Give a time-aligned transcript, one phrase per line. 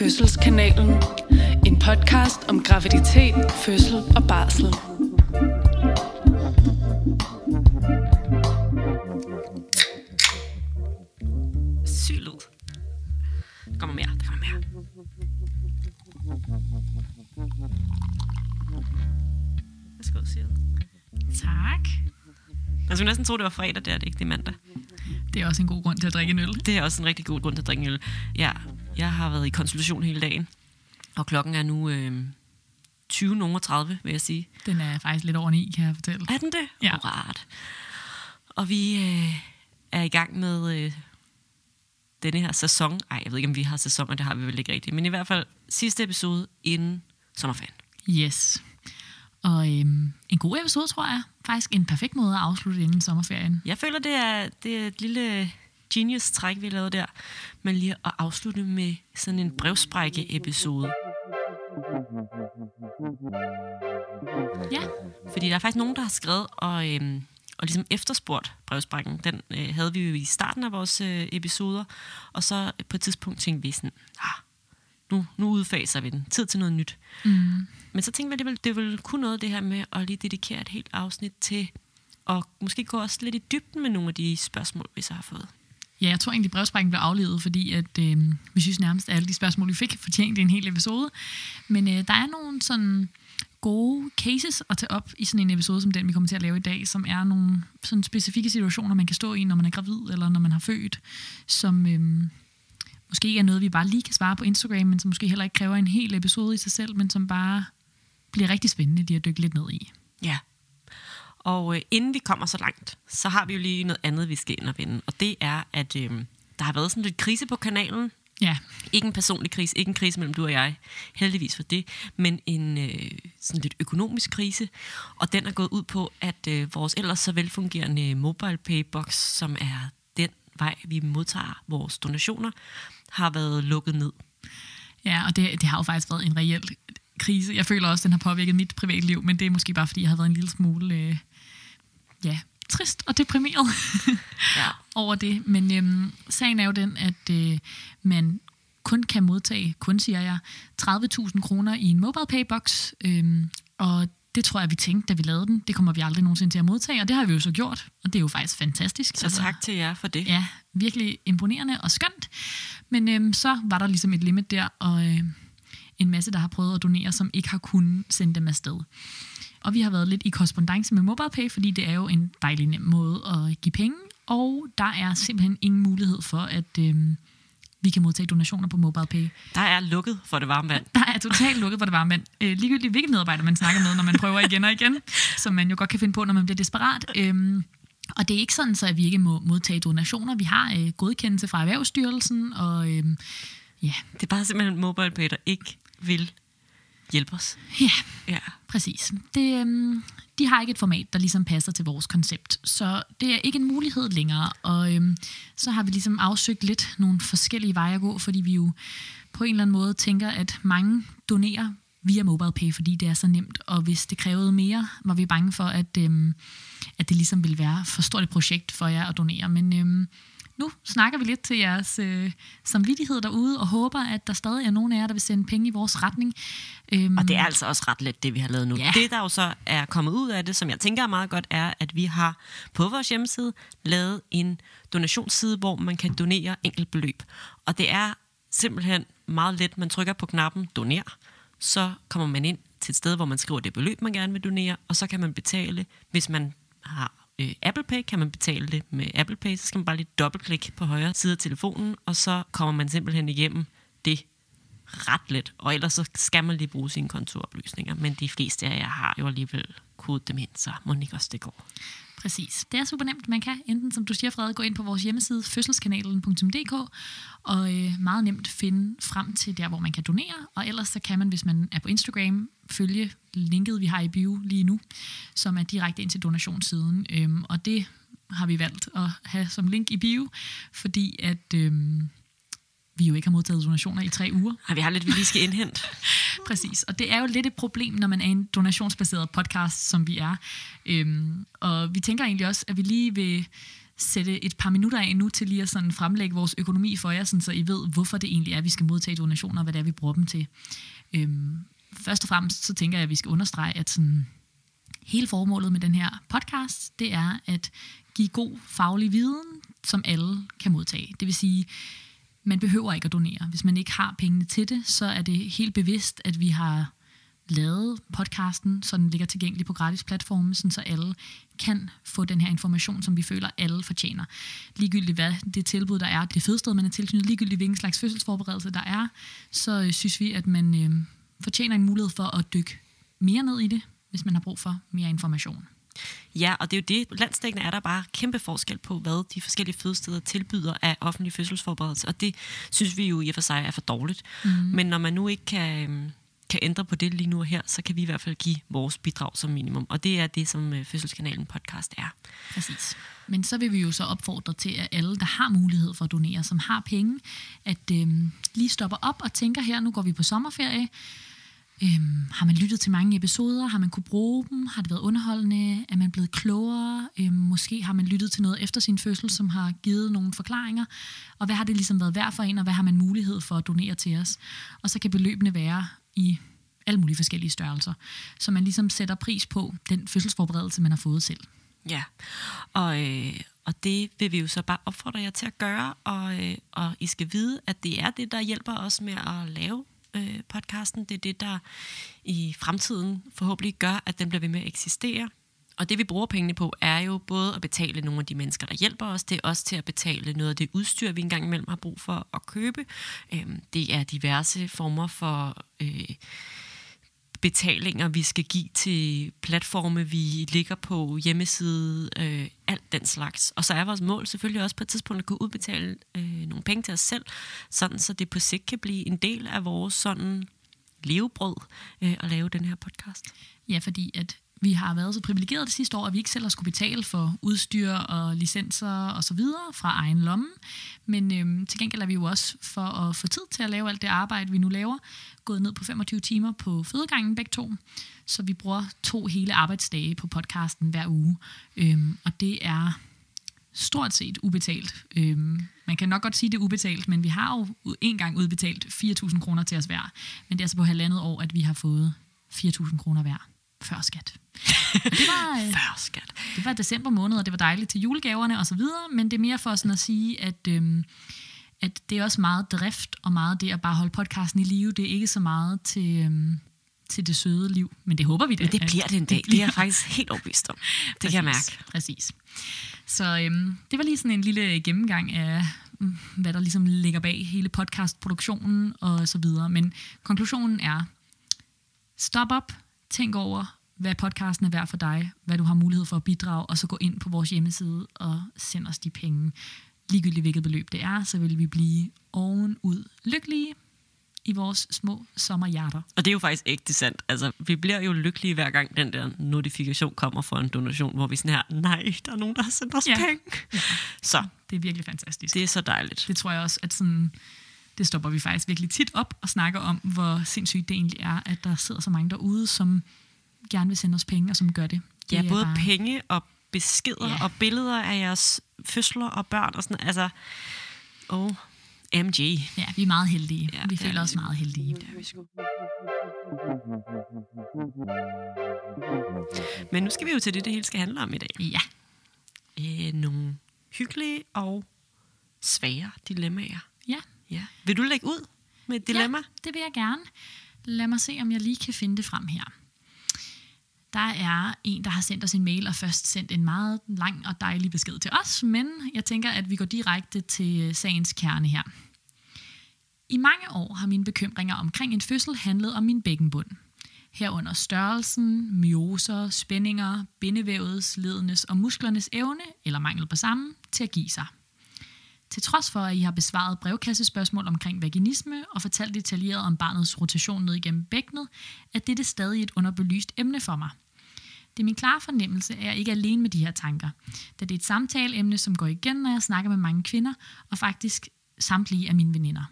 [0.00, 0.90] Fødselskanalen.
[1.66, 4.66] En podcast om graviditet, fødsel og barsel.
[11.86, 12.40] Syg lyd.
[13.72, 14.62] Der kommer mere, der kommer mere.
[19.96, 20.48] Værsgo, Sil.
[21.42, 21.88] Tak.
[22.88, 24.54] Man skulle næsten tro, det var fredag, det er det ikke, det er mandag.
[25.34, 26.52] Det er også en god grund til at drikke en øl.
[26.66, 28.00] Det er også en rigtig god grund til at drikke en øl.
[28.36, 28.50] Ja,
[28.96, 30.48] jeg har været i konsultation hele dagen,
[31.16, 32.24] og klokken er nu øh,
[33.12, 34.48] 20.30, vil jeg sige.
[34.66, 36.26] Den er faktisk lidt over ni, kan jeg fortælle.
[36.30, 36.68] Er den det?
[36.82, 36.96] Ja.
[36.96, 37.46] Rart.
[38.48, 39.34] Og vi øh,
[39.92, 40.92] er i gang med øh,
[42.22, 43.00] denne her sæson.
[43.10, 44.94] Ej, jeg ved ikke, om vi har sæsoner, det har vi vel ikke rigtigt.
[44.94, 47.02] Men i hvert fald sidste episode inden
[47.36, 47.74] sommerferien.
[48.08, 48.62] Yes.
[49.42, 51.22] Og øhm, en god episode, tror jeg.
[51.46, 53.62] Faktisk en perfekt måde at afslutte inden sommerferien.
[53.64, 55.52] Jeg føler, det er, det er et lille
[55.94, 57.06] genius-træk, vi lavede der.
[57.62, 60.92] Men lige at afslutte med sådan en brevsprække-episode.
[64.72, 64.82] Ja,
[65.32, 67.22] Fordi der er faktisk nogen, der har skrevet og, øhm,
[67.58, 69.20] og ligesom efterspurgt brevsprækken.
[69.24, 71.84] Den øh, havde vi jo i starten af vores øh, episoder.
[72.32, 74.42] Og så på et tidspunkt tænkte vi sådan, ah,
[75.10, 76.26] nu, nu udfaser vi den.
[76.30, 76.98] Tid til noget nyt.
[77.24, 80.06] mm, Men så tænkte vi, det ville, det ville kunne noget det her med at
[80.06, 81.70] lige dedikere et helt afsnit til
[82.24, 85.22] og måske gå også lidt i dybden med nogle af de spørgsmål, vi så har
[85.22, 85.48] fået
[86.00, 88.16] ja jeg tror egentlig, brevsprækken blev aflevet, fordi at, øh,
[88.54, 91.10] vi synes nærmest, at alle de spørgsmål, vi fik, fortjente en hel episode.
[91.68, 93.08] Men øh, der er nogle sådan
[93.60, 96.42] gode cases at tage op i sådan en episode som den, vi kommer til at
[96.42, 99.66] lave i dag, som er nogle sådan specifikke situationer, man kan stå i, når man
[99.66, 101.00] er gravid eller når man har født,
[101.46, 102.00] som øh,
[103.08, 105.44] måske ikke er noget, vi bare lige kan svare på Instagram, men som måske heller
[105.44, 107.64] ikke kræver en hel episode i sig selv, men som bare
[108.32, 109.92] bliver rigtig spændende lige at dykke lidt ned i.
[110.22, 110.38] Ja.
[111.44, 114.36] Og øh, inden vi kommer så langt, så har vi jo lige noget andet, vi
[114.36, 115.00] skal ind og vende.
[115.06, 116.10] Og det er, at øh,
[116.58, 118.12] der har været sådan lidt krise på kanalen.
[118.40, 118.56] Ja,
[118.92, 120.74] Ikke en personlig krise, ikke en krise mellem du og jeg,
[121.14, 124.68] heldigvis for det, men en øh, sådan lidt økonomisk krise.
[125.16, 129.14] Og den er gået ud på, at øh, vores ellers så velfungerende mobile pay box,
[129.14, 132.50] som er den vej, vi modtager vores donationer,
[133.10, 134.12] har været lukket ned.
[135.04, 136.76] Ja, og det, det har jo faktisk været en reel
[137.18, 137.52] krise.
[137.54, 140.02] Jeg føler også, at den har påvirket mit privatliv, men det er måske bare, fordi
[140.02, 141.16] jeg har været en lille smule øh,
[142.24, 143.66] ja, trist og deprimeret
[144.56, 144.68] Ja.
[144.94, 145.46] over det.
[145.46, 147.58] Men øhm, sagen er jo den, at øh,
[148.02, 148.40] man
[148.82, 150.38] kun kan modtage, kun siger jeg,
[150.82, 152.92] 30.000 kroner i en mobile pay box.
[153.04, 155.58] Øhm, og det tror jeg, vi tænkte, da vi lavede den.
[155.66, 157.86] Det kommer vi aldrig nogensinde til at modtage, og det har vi jo så gjort.
[158.04, 159.16] Og det er jo faktisk fantastisk.
[159.16, 160.26] Så tak til jer for det.
[160.26, 162.28] Ja, virkelig imponerende og skønt.
[162.90, 165.20] Men øhm, så var der ligesom et limit der, og øh,
[165.98, 168.76] en masse, der har prøvet at donere, som ikke har kunnet sende dem afsted.
[169.64, 172.66] Og vi har været lidt i korrespondence med MobilePay, fordi det er jo en dejlig
[172.66, 177.16] nem måde at give penge, og der er simpelthen ingen mulighed for, at øhm,
[177.82, 179.28] vi kan modtage donationer på MobilePay.
[179.54, 180.84] Der er lukket for det varme vand.
[180.94, 182.22] Der er totalt lukket for det varme vand.
[182.40, 184.96] Øh, ligegyldigt hvilke medarbejder man snakker med, når man prøver igen og igen,
[185.36, 187.04] som man jo godt kan finde på, når man bliver desperat.
[187.16, 187.64] Øhm,
[188.16, 190.34] og det er ikke sådan, så at vi ikke må modtage donationer.
[190.34, 193.16] Vi har øh, godkendelse fra Erhvervsstyrelsen, og øhm,
[193.82, 196.30] ja, Det er bare simpelthen MobilePay, der ikke vil
[197.12, 197.56] hjælpe os.
[197.80, 197.90] ja,
[198.28, 198.38] Ja.
[198.68, 199.12] præcis.
[199.34, 200.02] Det, øhm,
[200.38, 203.56] de har ikke et format, der ligesom passer til vores koncept, så det er ikke
[203.58, 204.50] en mulighed længere.
[204.62, 205.16] Og øhm,
[205.56, 208.72] så har vi ligesom afsøgt lidt nogle forskellige veje at gå, fordi vi jo
[209.32, 211.72] på en eller anden måde tænker, at mange donerer
[212.02, 215.52] via MobilePay, fordi det er så nemt, og hvis det krævede mere, var vi bange
[215.52, 216.34] for, at, øhm,
[216.98, 219.48] at det ligesom ville være for stort et projekt for jer at donere.
[219.48, 220.06] Men øhm,
[220.60, 222.32] nu snakker vi lidt til jeres øh,
[222.64, 225.68] samvittighed derude, og håber, at der stadig er nogen af jer, der vil sende penge
[225.68, 226.34] i vores retning.
[226.92, 228.76] Øhm, Og det er altså også ret let, det vi har lavet nu.
[228.76, 228.92] Ja.
[228.94, 231.46] Det, der jo så er kommet ud af det, som jeg tænker er meget godt,
[231.50, 232.36] er, at vi har
[232.74, 233.52] på vores hjemmeside
[233.84, 234.60] lavet en
[234.92, 237.22] donationsside, hvor man kan donere enkelt beløb.
[237.66, 238.14] Og det er
[238.50, 239.78] simpelthen meget let.
[239.78, 241.02] Man trykker på knappen doner,
[241.60, 244.44] så kommer man ind til et sted, hvor man skriver det beløb, man gerne vil
[244.44, 246.54] donere, og så kan man betale, hvis man
[246.84, 249.96] har øh, Apple Pay, kan man betale det med Apple Pay, så skal man bare
[249.96, 253.66] lige dobbeltklikke på højre side af telefonen, og så kommer man simpelthen igennem
[254.04, 254.24] det
[254.86, 258.78] ret let, og ellers så skal man lige bruge sine kontooplysninger, men de fleste af
[258.78, 261.66] jer har jo alligevel kodet dem ind, så må ikke også det går.
[262.20, 262.66] Præcis.
[262.72, 263.28] Det er super nemt.
[263.28, 266.72] Man kan enten, som du siger, Frederik, gå ind på vores hjemmeside, fødselskanalen.dk,
[267.42, 270.34] og øh, meget nemt finde frem til der, hvor man kan donere.
[270.54, 274.08] Og ellers så kan man, hvis man er på Instagram, følge linket, vi har i
[274.08, 274.80] bio lige nu,
[275.34, 277.06] som er direkte ind til donationssiden.
[277.10, 277.86] Øhm, og det
[278.30, 280.28] har vi valgt at have som link i bio,
[280.72, 282.10] fordi at øhm,
[283.00, 284.54] vi jo ikke har modtaget donationer i tre uger.
[284.64, 285.80] Har vi har lidt, vi lige skal indhente.
[286.48, 290.06] Præcis, og det er jo lidt et problem, når man er en donationsbaseret podcast, som
[290.06, 290.36] vi er.
[290.86, 293.46] Øhm, og vi tænker egentlig også, at vi lige vil
[293.96, 297.24] sætte et par minutter af nu til lige at sådan fremlægge vores økonomi for jer,
[297.24, 299.72] sådan så I ved, hvorfor det egentlig er, at vi skal modtage donationer, og hvad
[299.72, 300.46] det er, vi bruger dem til.
[301.12, 301.58] Øhm,
[301.92, 304.26] først og fremmest så tænker jeg, at vi skal understrege, at sådan,
[305.06, 307.70] hele formålet med den her podcast, det er at
[308.14, 311.14] give god faglig viden, som alle kan modtage.
[311.20, 311.66] Det vil sige,
[312.44, 313.46] man behøver ikke at donere.
[313.48, 316.92] Hvis man ikke har pengene til det, så er det helt bevidst, at vi har
[317.48, 321.14] lavet podcasten, så den ligger tilgængelig på gratis platforme, så alle
[321.58, 324.24] kan få den her information, som vi føler, alle fortjener.
[324.76, 328.70] Ligegyldigt hvad det tilbud, der er, det fødsted, man er tilknyttet, ligegyldigt hvilken slags fødselsforberedelse
[328.70, 329.08] der er,
[329.50, 330.90] så øh, synes vi, at man øh,
[331.40, 332.80] fortjener en mulighed for at dykke
[333.20, 335.66] mere ned i det, hvis man har brug for mere information.
[336.34, 337.18] Ja, og det er jo det.
[337.20, 342.08] Landstækkende er der bare kæmpe forskel på, hvad de forskellige fødesteder tilbyder af offentlig fødselsforberedelse,
[342.08, 342.34] og det
[342.70, 344.22] synes vi jo i og for sig er for dårligt.
[344.44, 344.50] Mm.
[344.50, 346.10] Men når man nu ikke kan, øhm,
[346.50, 348.56] kan ændre på det lige nu og her, så kan vi i hvert fald give
[348.68, 349.86] vores bidrag som minimum.
[349.88, 352.14] Og det er det, som øh, Fødselskanalen podcast er.
[352.54, 352.96] Præcis.
[353.26, 356.12] Men så vil vi jo så opfordre til, at alle, der har mulighed for at
[356.12, 357.20] donere, som har penge,
[357.64, 358.08] at øh,
[358.54, 360.88] lige stopper op og tænker her, nu går vi på sommerferie,
[361.82, 363.66] Øhm, har man lyttet til mange episoder?
[363.66, 364.66] Har man kunne bruge dem?
[364.66, 365.84] Har det været underholdende?
[365.88, 367.08] Er man blevet klogere?
[367.18, 370.84] Øhm, måske har man lyttet til noget efter sin fødsel, som har givet nogle forklaringer.
[371.38, 373.56] Og hvad har det ligesom været værd for en, og hvad har man mulighed for
[373.56, 374.38] at donere til os?
[374.82, 375.86] Og så kan beløbene være
[376.16, 376.38] i
[376.86, 377.92] alle mulige forskellige størrelser.
[378.38, 381.40] Så man ligesom sætter pris på den fødselsforberedelse, man har fået selv.
[381.88, 382.02] Ja,
[382.72, 386.44] og, øh, og det vil vi jo så bare opfordre jer til at gøre, og,
[386.44, 389.84] øh, og I skal vide, at det er det, der hjælper os med at lave
[390.14, 391.04] øh, podcasten.
[391.04, 391.58] Det er det, der
[392.24, 395.28] i fremtiden forhåbentlig gør, at den bliver ved med at eksistere.
[395.80, 398.66] Og det vi bruger pengene på, er jo både at betale nogle af de mennesker,
[398.66, 399.24] der hjælper os.
[399.24, 402.00] Det er også til at betale noget af det udstyr, vi engang imellem har brug
[402.00, 402.84] for at købe.
[403.34, 406.10] Øhm, det er diverse former for øh,
[407.40, 413.52] betalinger, vi skal give til platforme, vi ligger på, hjemmeside, øh, alt den slags.
[413.56, 416.62] Og så er vores mål selvfølgelig også på et tidspunkt at kunne udbetale øh, nogle
[416.62, 417.24] penge til os selv,
[417.70, 420.48] sådan så det på sigt kan blive en del af vores sådan
[421.04, 421.56] levebrød
[422.02, 423.24] øh, at lave den her podcast.
[423.68, 426.44] Ja, fordi at vi har været så privilegerede det sidste år, at vi ikke selv
[426.44, 430.46] har skulle betale for udstyr og licenser og så videre fra egen lomme.
[431.06, 433.88] Men øhm, til gengæld er vi jo også for at få tid til at lave
[433.88, 434.98] alt det arbejde, vi nu laver,
[435.44, 437.72] gået ned på 25 timer på fødegangen begge to.
[438.26, 441.36] Så vi bruger to hele arbejdsdage på podcasten hver uge.
[441.76, 443.00] Øhm, og det er
[443.72, 445.04] stort set ubetalt.
[445.16, 448.36] Øhm, man kan nok godt sige, det er ubetalt, men vi har jo en gang
[448.36, 450.12] udbetalt 4.000 kroner til os hver.
[450.48, 452.14] Men det er altså på halvandet år, at vi har fået
[452.52, 453.49] 4.000 kroner hver
[453.82, 454.34] før skat.
[454.92, 456.32] Det var, øh, før skat.
[456.56, 459.36] Det var december måned, og det var dejligt til julegaverne og så videre, men det
[459.36, 461.04] er mere for sådan at sige, at, øhm,
[461.82, 464.92] at det er også meget drift og meget det at bare holde podcasten i live.
[464.92, 466.60] Det er ikke så meget til, øhm,
[467.08, 468.64] til det søde liv, men det håber vi da.
[468.64, 469.36] Men det bliver det en dag.
[469.36, 470.76] Det, det er jeg faktisk helt overbevist om.
[470.80, 471.78] Det præcis, kan jeg mærke.
[471.90, 472.32] Præcis.
[473.06, 475.64] Så øhm, det var lige sådan en lille gennemgang af,
[476.00, 479.70] mm, hvad der ligesom ligger bag hele podcastproduktionen og så videre.
[479.70, 479.92] Men
[480.22, 481.02] konklusionen er,
[482.16, 482.72] stop op,
[483.10, 486.66] tænk over, hvad podcasten er værd for dig, hvad du har mulighed for at bidrage,
[486.66, 489.52] og så gå ind på vores hjemmeside og send os de penge.
[490.10, 493.74] Ligegyldigt hvilket beløb det er, så vil vi blive ovenud lykkelige
[494.44, 496.02] i vores små sommerhjerter.
[496.16, 497.22] Og det er jo faktisk ægte sandt.
[497.28, 501.26] Altså, vi bliver jo lykkelige hver gang den der notifikation kommer for en donation, hvor
[501.26, 503.16] vi sådan her, nej, der er nogen, der har sendt os ja.
[503.16, 503.40] penge.
[503.74, 503.80] Ja.
[504.22, 504.44] Så.
[504.70, 505.54] Det er virkelig fantastisk.
[505.54, 506.24] Det er så dejligt.
[506.28, 507.30] Det tror jeg også, at sådan,
[507.98, 511.40] det stopper vi faktisk virkelig tit op og snakker om, hvor sindssygt det egentlig er,
[511.46, 513.02] at der sidder så mange derude, som
[513.70, 515.00] gerne vil sende os penge, og som gør det.
[515.30, 515.76] det ja, både bare...
[515.76, 517.44] penge og beskeder ja.
[517.44, 520.28] og billeder af jeres fødsler og børn og sådan Altså,
[521.28, 521.50] oh,
[522.14, 522.40] MG.
[522.78, 523.70] Ja, vi er meget heldige.
[523.72, 524.96] Ja, vi føler os meget heldige.
[529.92, 531.48] Men nu skal vi jo til det, det hele skal handle om i dag.
[531.60, 531.80] Ja.
[532.80, 533.56] Øh, nogle
[533.98, 534.84] hyggelige og
[535.60, 536.86] svære dilemmaer.
[537.08, 537.18] Ja.
[537.50, 537.66] Ja.
[537.84, 538.46] Vil du lægge ud
[538.86, 539.38] med et dilemma?
[539.38, 540.22] Ja, det vil jeg gerne.
[540.84, 542.64] Lad mig se, om jeg lige kan finde det frem her.
[544.12, 547.46] Der er en, der har sendt os en mail og først sendt en meget lang
[547.46, 551.32] og dejlig besked til os, men jeg tænker, at vi går direkte til øh, sagens
[551.32, 551.82] kerne her.
[553.28, 556.66] I mange år har mine bekymringer omkring en fødsel handlet om min bækkenbund.
[557.32, 564.10] Herunder størrelsen, myoser, spændinger, bindevævets, ledenes og musklernes evne, eller mangel på samme, til at
[564.10, 564.46] give sig.
[565.50, 570.20] Til trods for, at I har besvaret brevkassespørgsmål omkring vaginisme og fortalt detaljeret om barnets
[570.20, 571.48] rotation ned igennem bækkenet,
[571.94, 573.90] er dette stadig et underbelyst emne for mig.
[574.76, 577.10] Det er min klare fornemmelse, at jeg ikke er alene med de her tanker,
[577.60, 580.34] da det er et samtaleemne, som går igen, når jeg snakker med mange kvinder,
[580.70, 581.28] og faktisk
[581.58, 582.64] samtlige af mine veninder.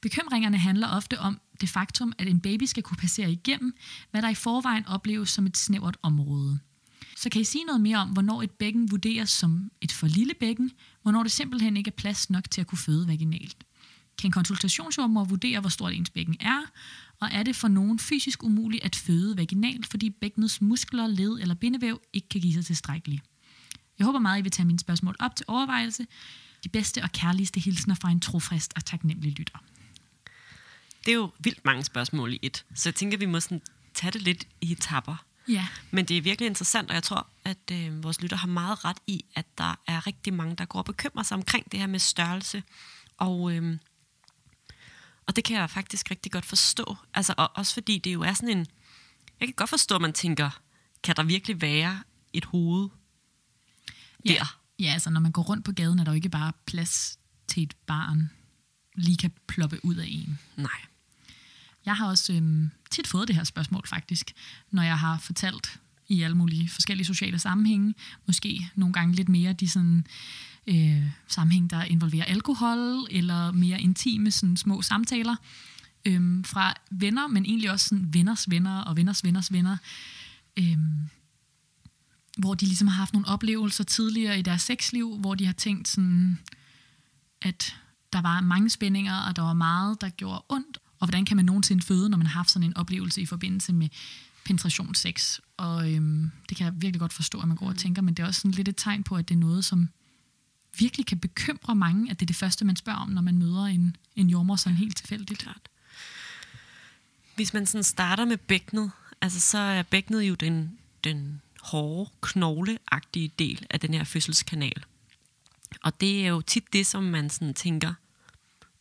[0.00, 3.74] Bekymringerne handler ofte om det faktum, at en baby skal kunne passere igennem,
[4.10, 6.58] hvad der i forvejen opleves som et snævert område–
[7.22, 10.34] så kan I sige noget mere om, hvornår et bækken vurderes som et for lille
[10.34, 10.70] bækken,
[11.02, 13.56] hvornår det simpelthen ikke er plads nok til at kunne føde vaginalt?
[14.18, 16.62] Kan en konsultationsjordmor vurdere, hvor stort ens bækken er,
[17.20, 21.54] og er det for nogen fysisk umuligt at føde vaginalt, fordi bækkenets muskler, led eller
[21.54, 23.22] bindevæv ikke kan give sig tilstrækkeligt?
[23.98, 26.06] Jeg håber meget, I vil tage mine spørgsmål op til overvejelse.
[26.64, 29.58] De bedste og kærligste hilsner fra en trofast og taknemmelig lytter.
[31.04, 33.62] Det er jo vildt mange spørgsmål i et, så jeg tænker, vi må sådan
[33.94, 35.24] tage det lidt i etapper.
[35.48, 35.66] Ja.
[35.90, 38.96] Men det er virkelig interessant, og jeg tror, at øh, vores lytter har meget ret
[39.06, 41.98] i, at der er rigtig mange, der går og bekymrer sig omkring det her med
[41.98, 42.62] størrelse.
[43.16, 43.78] Og, øh,
[45.26, 46.96] og det kan jeg faktisk rigtig godt forstå.
[47.14, 48.66] Altså, og også fordi det jo er sådan en...
[49.40, 50.60] Jeg kan godt forstå, at man tænker,
[51.02, 52.88] kan der virkelig være et hoved
[54.24, 54.32] Ja.
[54.32, 54.58] der?
[54.78, 57.18] ja, altså når man går rundt på gaden, er der jo ikke bare plads
[57.48, 58.30] til et barn,
[58.94, 60.38] lige kan ploppe ud af en.
[60.56, 60.70] Nej.
[61.86, 64.32] Jeg har også øhm, tit fået det her spørgsmål faktisk,
[64.70, 67.94] når jeg har fortalt i alle mulige forskellige sociale sammenhænge.
[68.26, 70.06] Måske nogle gange lidt mere de sådan,
[70.66, 75.36] øh, sammenhæng, der involverer alkohol, eller mere intime sådan, små samtaler
[76.04, 79.76] øhm, fra venner, men egentlig også sådan, venners venner og venners venners venner.
[80.58, 81.08] Øhm,
[82.38, 85.88] hvor de ligesom har haft nogle oplevelser tidligere i deres sexliv, hvor de har tænkt
[85.88, 86.38] sådan,
[87.42, 87.76] at
[88.12, 90.78] der var mange spændinger, og der var meget, der gjorde ondt.
[91.02, 93.72] Og hvordan kan man nogensinde føde, når man har haft sådan en oplevelse i forbindelse
[93.72, 93.88] med
[94.44, 95.38] penetrationssex?
[95.56, 98.22] Og øhm, det kan jeg virkelig godt forstå, at man går og tænker, men det
[98.22, 99.88] er også sådan lidt et tegn på, at det er noget, som
[100.78, 103.64] virkelig kan bekymre mange, at det er det første, man spørger om, når man møder
[103.64, 105.40] en, en jordmor sådan helt tilfældigt.
[105.40, 105.68] Klart.
[107.34, 108.90] Hvis man sådan starter med bækkenet,
[109.20, 114.84] altså så er bækkenet jo den, den hårde, knogleagtige del af den her fødselskanal.
[115.82, 117.94] Og det er jo tit det, som man sådan tænker,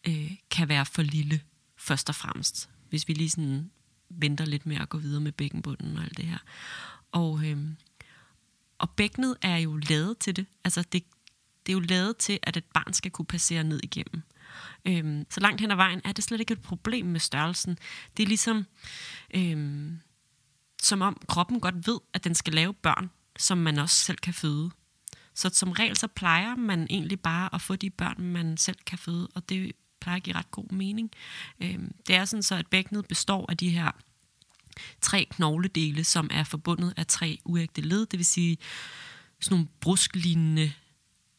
[0.07, 1.41] øh, kan være for lille,
[1.81, 2.69] først og fremmest.
[2.89, 3.71] Hvis vi lige sådan
[4.09, 6.37] venter lidt med at gå videre med bækkenbunden og alt det her.
[7.11, 7.57] Og, øh,
[8.77, 10.45] og bækkenet er jo lavet til det.
[10.63, 11.03] Altså det,
[11.65, 14.21] det er jo lavet til, at et barn skal kunne passere ned igennem.
[14.85, 17.77] Øhm, så langt hen ad vejen er det slet ikke et problem med størrelsen.
[18.17, 18.65] Det er ligesom,
[19.33, 19.99] øhm,
[20.81, 24.33] som om kroppen godt ved, at den skal lave børn, som man også selv kan
[24.33, 24.71] føde.
[25.35, 28.97] Så som regel så plejer man egentlig bare at få de børn, man selv kan
[28.97, 29.71] føde, og det
[30.01, 31.11] plejer at give ret god mening.
[31.59, 33.91] Øh, det er sådan så, at bækkenet består af de her
[35.01, 38.57] tre knogledele, som er forbundet af tre uægte led, det vil sige
[39.39, 40.71] sådan nogle brusklignende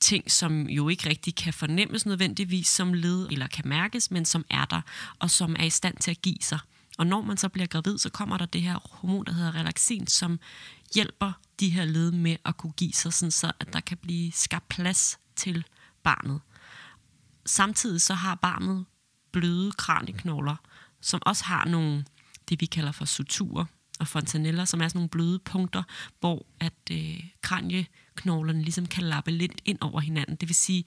[0.01, 4.45] ting, som jo ikke rigtig kan fornemmes nødvendigvis som led, eller kan mærkes, men som
[4.51, 4.81] er der,
[5.19, 6.59] og som er i stand til at give sig.
[6.99, 10.07] Og når man så bliver gravid, så kommer der det her hormon, der hedder relaxin,
[10.07, 10.41] som
[10.95, 14.33] hjælper de her led med at kunne give sig, sådan så at der kan blive
[14.33, 15.65] skabt plads til
[16.03, 16.41] barnet.
[17.47, 18.85] Samtidig så har barnet
[19.33, 20.57] bløde kranieknogler,
[21.01, 22.05] som også har nogle,
[22.49, 23.65] det vi kalder for suturer
[24.01, 25.83] og fontaneller, som er sådan nogle bløde punkter,
[26.21, 30.37] hvor at øh, kranieknoglerne ligesom kan lappe lidt ind over hinanden.
[30.37, 30.85] Det vil sige,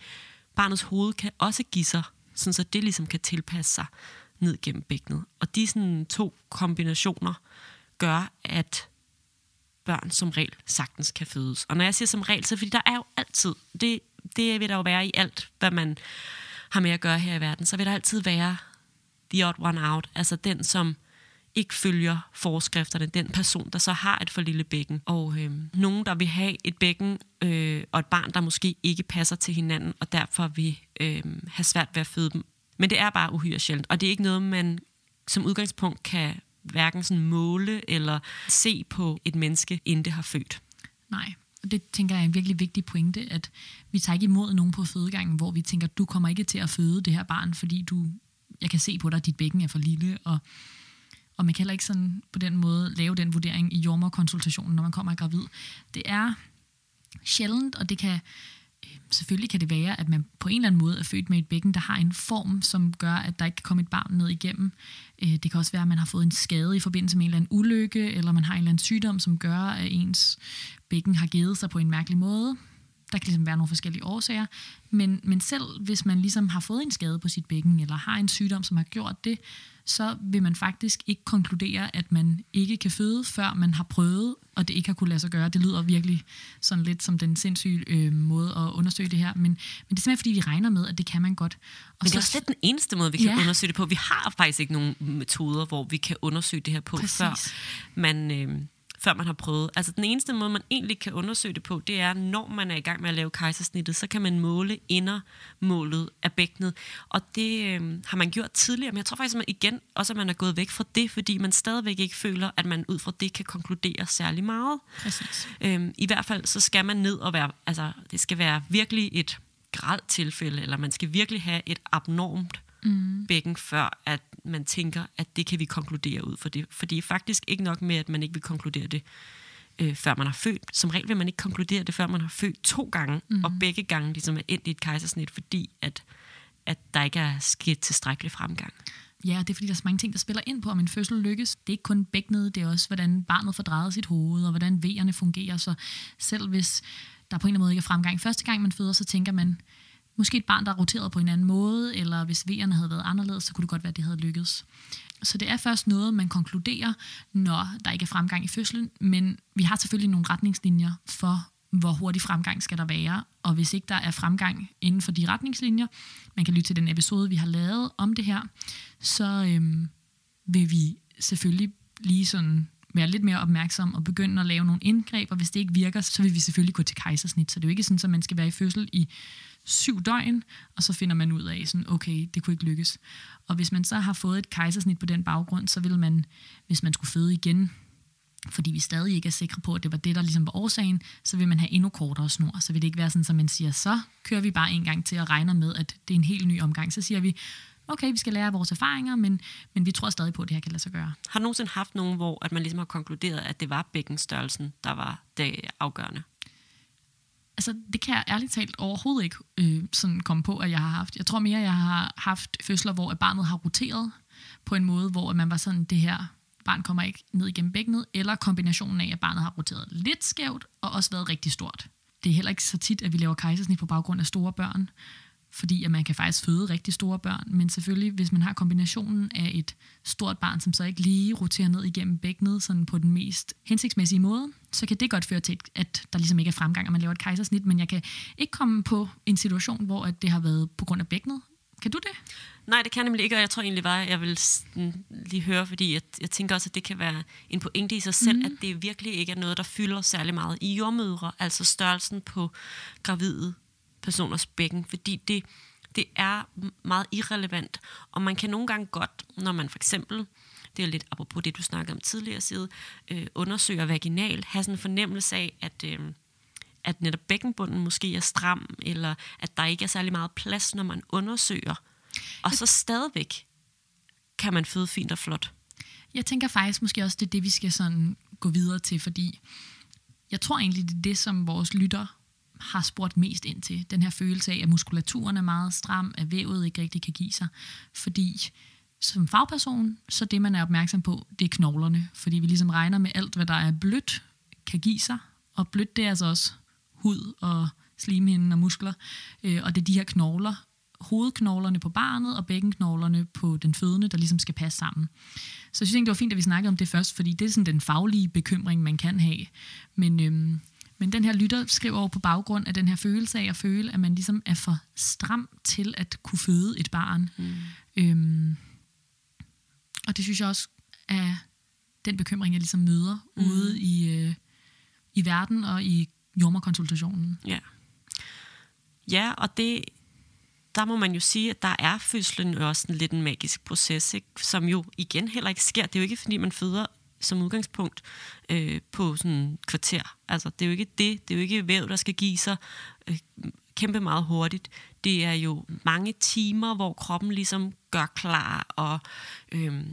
[0.56, 2.04] barnets hoved kan også give sig,
[2.36, 3.86] sådan så det ligesom kan tilpasse sig
[4.40, 5.24] ned gennem bækkenet.
[5.40, 7.34] Og de sådan to kombinationer
[7.98, 8.90] gør, at
[9.86, 11.66] børn som regel sagtens kan fødes.
[11.66, 14.00] Og når jeg siger som regel, så fordi der er jo altid, det,
[14.36, 15.98] det vil der jo være i alt, hvad man
[16.70, 18.58] har med at gøre her i verden, så vil der altid være
[19.34, 20.96] the odd one out, altså den, som
[21.56, 25.02] ikke følger forskrifterne, den person, der så har et for lille bækken.
[25.06, 29.04] Og øh, nogen, der vil have et bækken øh, og et barn, der måske ikke
[29.04, 32.46] passer til hinanden, og derfor vil øh, have svært ved at føde dem.
[32.78, 34.80] Men det er bare uhyre sjældent, og det er ikke noget, man
[35.28, 40.62] som udgangspunkt kan hverken sådan måle eller se på et menneske, inden det har født.
[41.12, 41.34] Nej,
[41.66, 43.52] og det tænker jeg er en virkelig vigtig pointe, at
[43.92, 46.70] vi tager ikke imod nogen på fødegangen, hvor vi tænker, du kommer ikke til at
[46.70, 48.08] føde det her barn, fordi du,
[48.62, 50.38] jeg kan se på dig, at dit bækken er for lille, og,
[51.38, 54.84] og man kan heller ikke sådan på den måde lave den vurdering i jordmorkonsultationen, når
[54.84, 55.44] man kommer er gravid.
[55.94, 56.34] Det er
[57.24, 58.20] sjældent, og det kan
[59.12, 61.48] selvfølgelig kan det være, at man på en eller anden måde er født med et
[61.48, 64.30] bækken, der har en form, som gør, at der ikke kan komme et barn ned
[64.30, 64.72] igennem.
[65.24, 67.30] Øh, det kan også være, at man har fået en skade i forbindelse med en
[67.30, 70.38] eller anden ulykke, eller man har en eller anden sygdom, som gør, at ens
[70.90, 72.58] bækken har givet sig på en mærkelig måde.
[73.12, 74.46] Der kan ligesom være nogle forskellige årsager.
[74.90, 78.18] Men, men selv hvis man ligesom har fået en skade på sit bækken, eller har
[78.18, 79.40] en sygdom, som har gjort det,
[79.86, 84.36] så vil man faktisk ikke konkludere, at man ikke kan føde, før man har prøvet,
[84.56, 85.50] og det ikke har kunne lade sig gøre.
[85.50, 86.24] Det lyder virkelig
[86.62, 90.02] sådan lidt som den sindssyge øh, måde at undersøge det her, men, men det er
[90.02, 91.58] simpelthen fordi, vi regner med, at det kan man godt.
[91.90, 93.40] Og men det er også lidt den eneste måde, vi kan Ja.
[93.42, 93.86] undersøge det på.
[93.86, 97.18] Vi har faktisk ikke nogen metoder, hvor vi kan undersøge det her på, Præcis.
[97.18, 97.34] før
[97.96, 98.62] man, øh,
[99.00, 99.70] før man har prøvet.
[99.76, 102.76] Altså den eneste måde, man egentlig kan undersøge det på, det er, når man er
[102.76, 106.74] i gang med at lave kejsersnittet, så kan man måle indermålet af bækkenet.
[107.10, 110.14] Og det øh, har man gjort tidligere, men jeg tror faktisk, at man igen også,
[110.14, 113.00] at man er gået væk fra det, fordi man stadigvæk ikke føler, at man ud
[113.00, 114.80] fra det kan konkludere særlig meget.
[114.98, 115.48] Præcis.
[115.62, 119.10] Øhm, I hvert fald så skal man ned og være, altså det skal være virkelig
[119.14, 119.38] et
[119.72, 123.26] gralt tilfælde, eller man skal virkelig have et abnormt mm.
[123.28, 126.66] bækken, før at man tænker, at det kan vi konkludere ud for det.
[126.72, 129.04] For det er faktisk ikke nok med, at man ikke vil konkludere det,
[129.80, 130.64] øh, før man har født.
[130.74, 133.44] Som regel vil man ikke konkludere det, før man har født to gange, mm.
[133.44, 136.04] og begge gange ligesom er endt i et kejsersnit, fordi at,
[136.66, 138.74] at der ikke er sket tilstrækkelig fremgang.
[139.26, 140.88] Ja, det er fordi, der er så mange ting, der spiller ind på, om en
[140.88, 141.56] fødsel lykkes.
[141.56, 144.50] Det er ikke kun bækkenet, det er også, hvordan barnet får drejet sit hoved, og
[144.50, 145.58] hvordan vejerne fungerer.
[145.58, 145.74] Så
[146.20, 146.82] selv hvis
[147.32, 149.32] der på en eller anden måde ikke er fremgang første gang, man føder, så tænker
[149.32, 149.62] man,
[150.18, 153.02] måske et barn, der roterede roteret på en anden måde, eller hvis V'erne havde været
[153.06, 154.66] anderledes, så kunne det godt være, at det havde lykkedes.
[155.24, 156.94] Så det er først noget, man konkluderer,
[157.34, 161.92] når der ikke er fremgang i fødslen, men vi har selvfølgelig nogle retningslinjer for, hvor
[161.92, 165.88] hurtig fremgang skal der være, og hvis ikke der er fremgang inden for de retningslinjer,
[166.36, 168.42] man kan lytte til den episode, vi har lavet om det her,
[169.00, 169.90] så øhm,
[170.48, 175.32] vil vi selvfølgelig lige sådan være lidt mere opmærksom og begynde at lave nogle indgreb,
[175.32, 177.52] og hvis det ikke virker, så vil vi selvfølgelig gå til kejsersnit.
[177.52, 179.08] Så det er jo ikke sådan, at man skal være i fødsel i
[179.66, 180.44] syv døgn,
[180.76, 182.98] og så finder man ud af, sådan, okay, det kunne ikke lykkes.
[183.48, 186.26] Og hvis man så har fået et kejsersnit på den baggrund, så vil man,
[186.68, 187.72] hvis man skulle føde igen,
[188.50, 191.02] fordi vi stadig ikke er sikre på, at det var det, der ligesom var årsagen,
[191.24, 192.60] så vil man have endnu kortere snor.
[192.60, 195.06] Så vil det ikke være sådan, at man siger, så kører vi bare en gang
[195.06, 196.94] til og regner med, at det er en helt ny omgang.
[196.94, 197.36] Så siger vi,
[197.88, 199.42] okay, vi skal lære vores erfaringer, men,
[199.74, 201.14] men vi tror stadig på, at det her kan lade sig gøre.
[201.30, 204.74] Har du nogensinde haft nogen, hvor at man ligesom har konkluderet, at det var bækkenstørrelsen,
[204.84, 206.24] der var det afgørende?
[207.58, 210.90] Altså, det kan jeg ærligt talt overhovedet ikke øh, sådan komme på, at jeg har
[210.90, 211.16] haft.
[211.16, 214.12] Jeg tror mere, jeg har haft fødsler, hvor barnet har roteret
[214.66, 216.36] på en måde, hvor man var sådan, det her
[216.66, 220.66] barn kommer ikke ned igennem bækkenet, eller kombinationen af, at barnet har roteret lidt skævt,
[220.82, 221.88] og også været rigtig stort.
[222.24, 224.90] Det er heller ikke så tit, at vi laver kejsersnit på baggrund af store børn
[225.56, 229.32] fordi at man kan faktisk føde rigtig store børn, men selvfølgelig, hvis man har kombinationen
[229.36, 233.12] af et stort barn, som så ikke lige roterer ned igennem bækkenet sådan på den
[233.12, 236.88] mest hensigtsmæssige måde, så kan det godt føre til, at der ligesom ikke er fremgang,
[236.88, 238.02] og man laver et kejsersnit, men jeg kan
[238.38, 241.42] ikke komme på en situation, hvor det har været på grund af bækkenet.
[241.82, 242.36] Kan du det?
[242.68, 244.40] Nej, det kan jeg nemlig ikke, og jeg tror egentlig bare, at jeg vil
[245.26, 248.14] lige høre, fordi jeg, jeg tænker også, at det kan være en pointe i sig
[248.14, 248.46] selv, mm.
[248.46, 252.52] at det virkelig ikke er noget, der fylder særlig meget i jordmødre, altså størrelsen på
[253.04, 253.54] gravide
[254.06, 255.44] personers bækken, fordi det,
[255.96, 256.44] det er
[256.84, 257.80] meget irrelevant.
[258.12, 260.26] Og man kan nogle gange godt, når man for eksempel,
[260.78, 262.70] det er lidt apropos det, du snakkede om tidligere side,
[263.12, 266.00] øh, undersøger vaginal, have sådan en fornemmelse af, at, øh,
[266.84, 270.84] at netop bækkenbunden måske er stram, eller at der ikke er særlig meget plads, når
[270.84, 271.76] man undersøger.
[272.42, 273.48] Og så stadigvæk
[274.38, 275.52] kan man føde fint og flot.
[276.14, 279.40] Jeg tænker faktisk måske også, det er det, vi skal sådan gå videre til, fordi
[280.32, 282.15] jeg tror egentlig, det er det, som vores lytter
[282.60, 283.86] har spurgt mest ind til.
[283.92, 287.32] Den her følelse af, at muskulaturen er meget stram, at vævet ikke rigtig kan give
[287.32, 287.48] sig.
[287.94, 288.50] Fordi
[289.02, 292.10] som fagperson, så det, man er opmærksom på, det er knoglerne.
[292.14, 294.24] Fordi vi ligesom regner med alt, hvad der er blødt,
[294.66, 295.18] kan give sig.
[295.54, 296.54] Og blødt, det er altså også
[296.94, 298.94] hud og slimhinden og muskler.
[299.44, 300.66] Øh, og det er de her knogler,
[301.02, 305.10] hovedknoglerne på barnet og bækkenknoglerne på den fødende, der ligesom skal passe sammen.
[305.72, 307.46] Så jeg synes egentlig, det var fint, at vi snakkede om det først, fordi det
[307.46, 309.46] er sådan den faglige bekymring, man kan have.
[309.96, 310.62] Men øhm,
[310.98, 313.94] men den her lytter skriver over på baggrund af den her følelse af at føle,
[313.94, 317.30] at man ligesom er for stram til at kunne føde et barn.
[317.38, 317.56] Mm.
[317.96, 318.58] Øhm,
[320.08, 320.68] og det synes jeg også
[321.08, 321.36] er
[322.06, 323.44] den bekymring, jeg ligesom møder mm.
[323.44, 324.36] ude i, øh,
[325.14, 327.40] i verden og i jordmorkonsultationen.
[327.48, 327.60] Ja.
[329.12, 329.86] Ja, og det,
[330.76, 333.64] der må man jo sige, at der er fødslen jo også en lidt en magisk
[333.64, 334.28] proces, ikke?
[334.42, 335.86] som jo igen heller ikke sker.
[335.86, 336.86] Det er jo ikke, fordi man føder
[337.26, 338.02] som udgangspunkt
[338.50, 340.18] øh, på sådan kvarter.
[340.28, 341.28] Altså, det er jo ikke det.
[341.28, 342.58] Det er jo ikke væv, der skal give sig
[343.08, 343.18] øh,
[343.76, 344.70] kæmpe meget hurtigt.
[345.04, 349.00] Det er jo mange timer, hvor kroppen ligesom gør klar og
[349.52, 349.84] øh,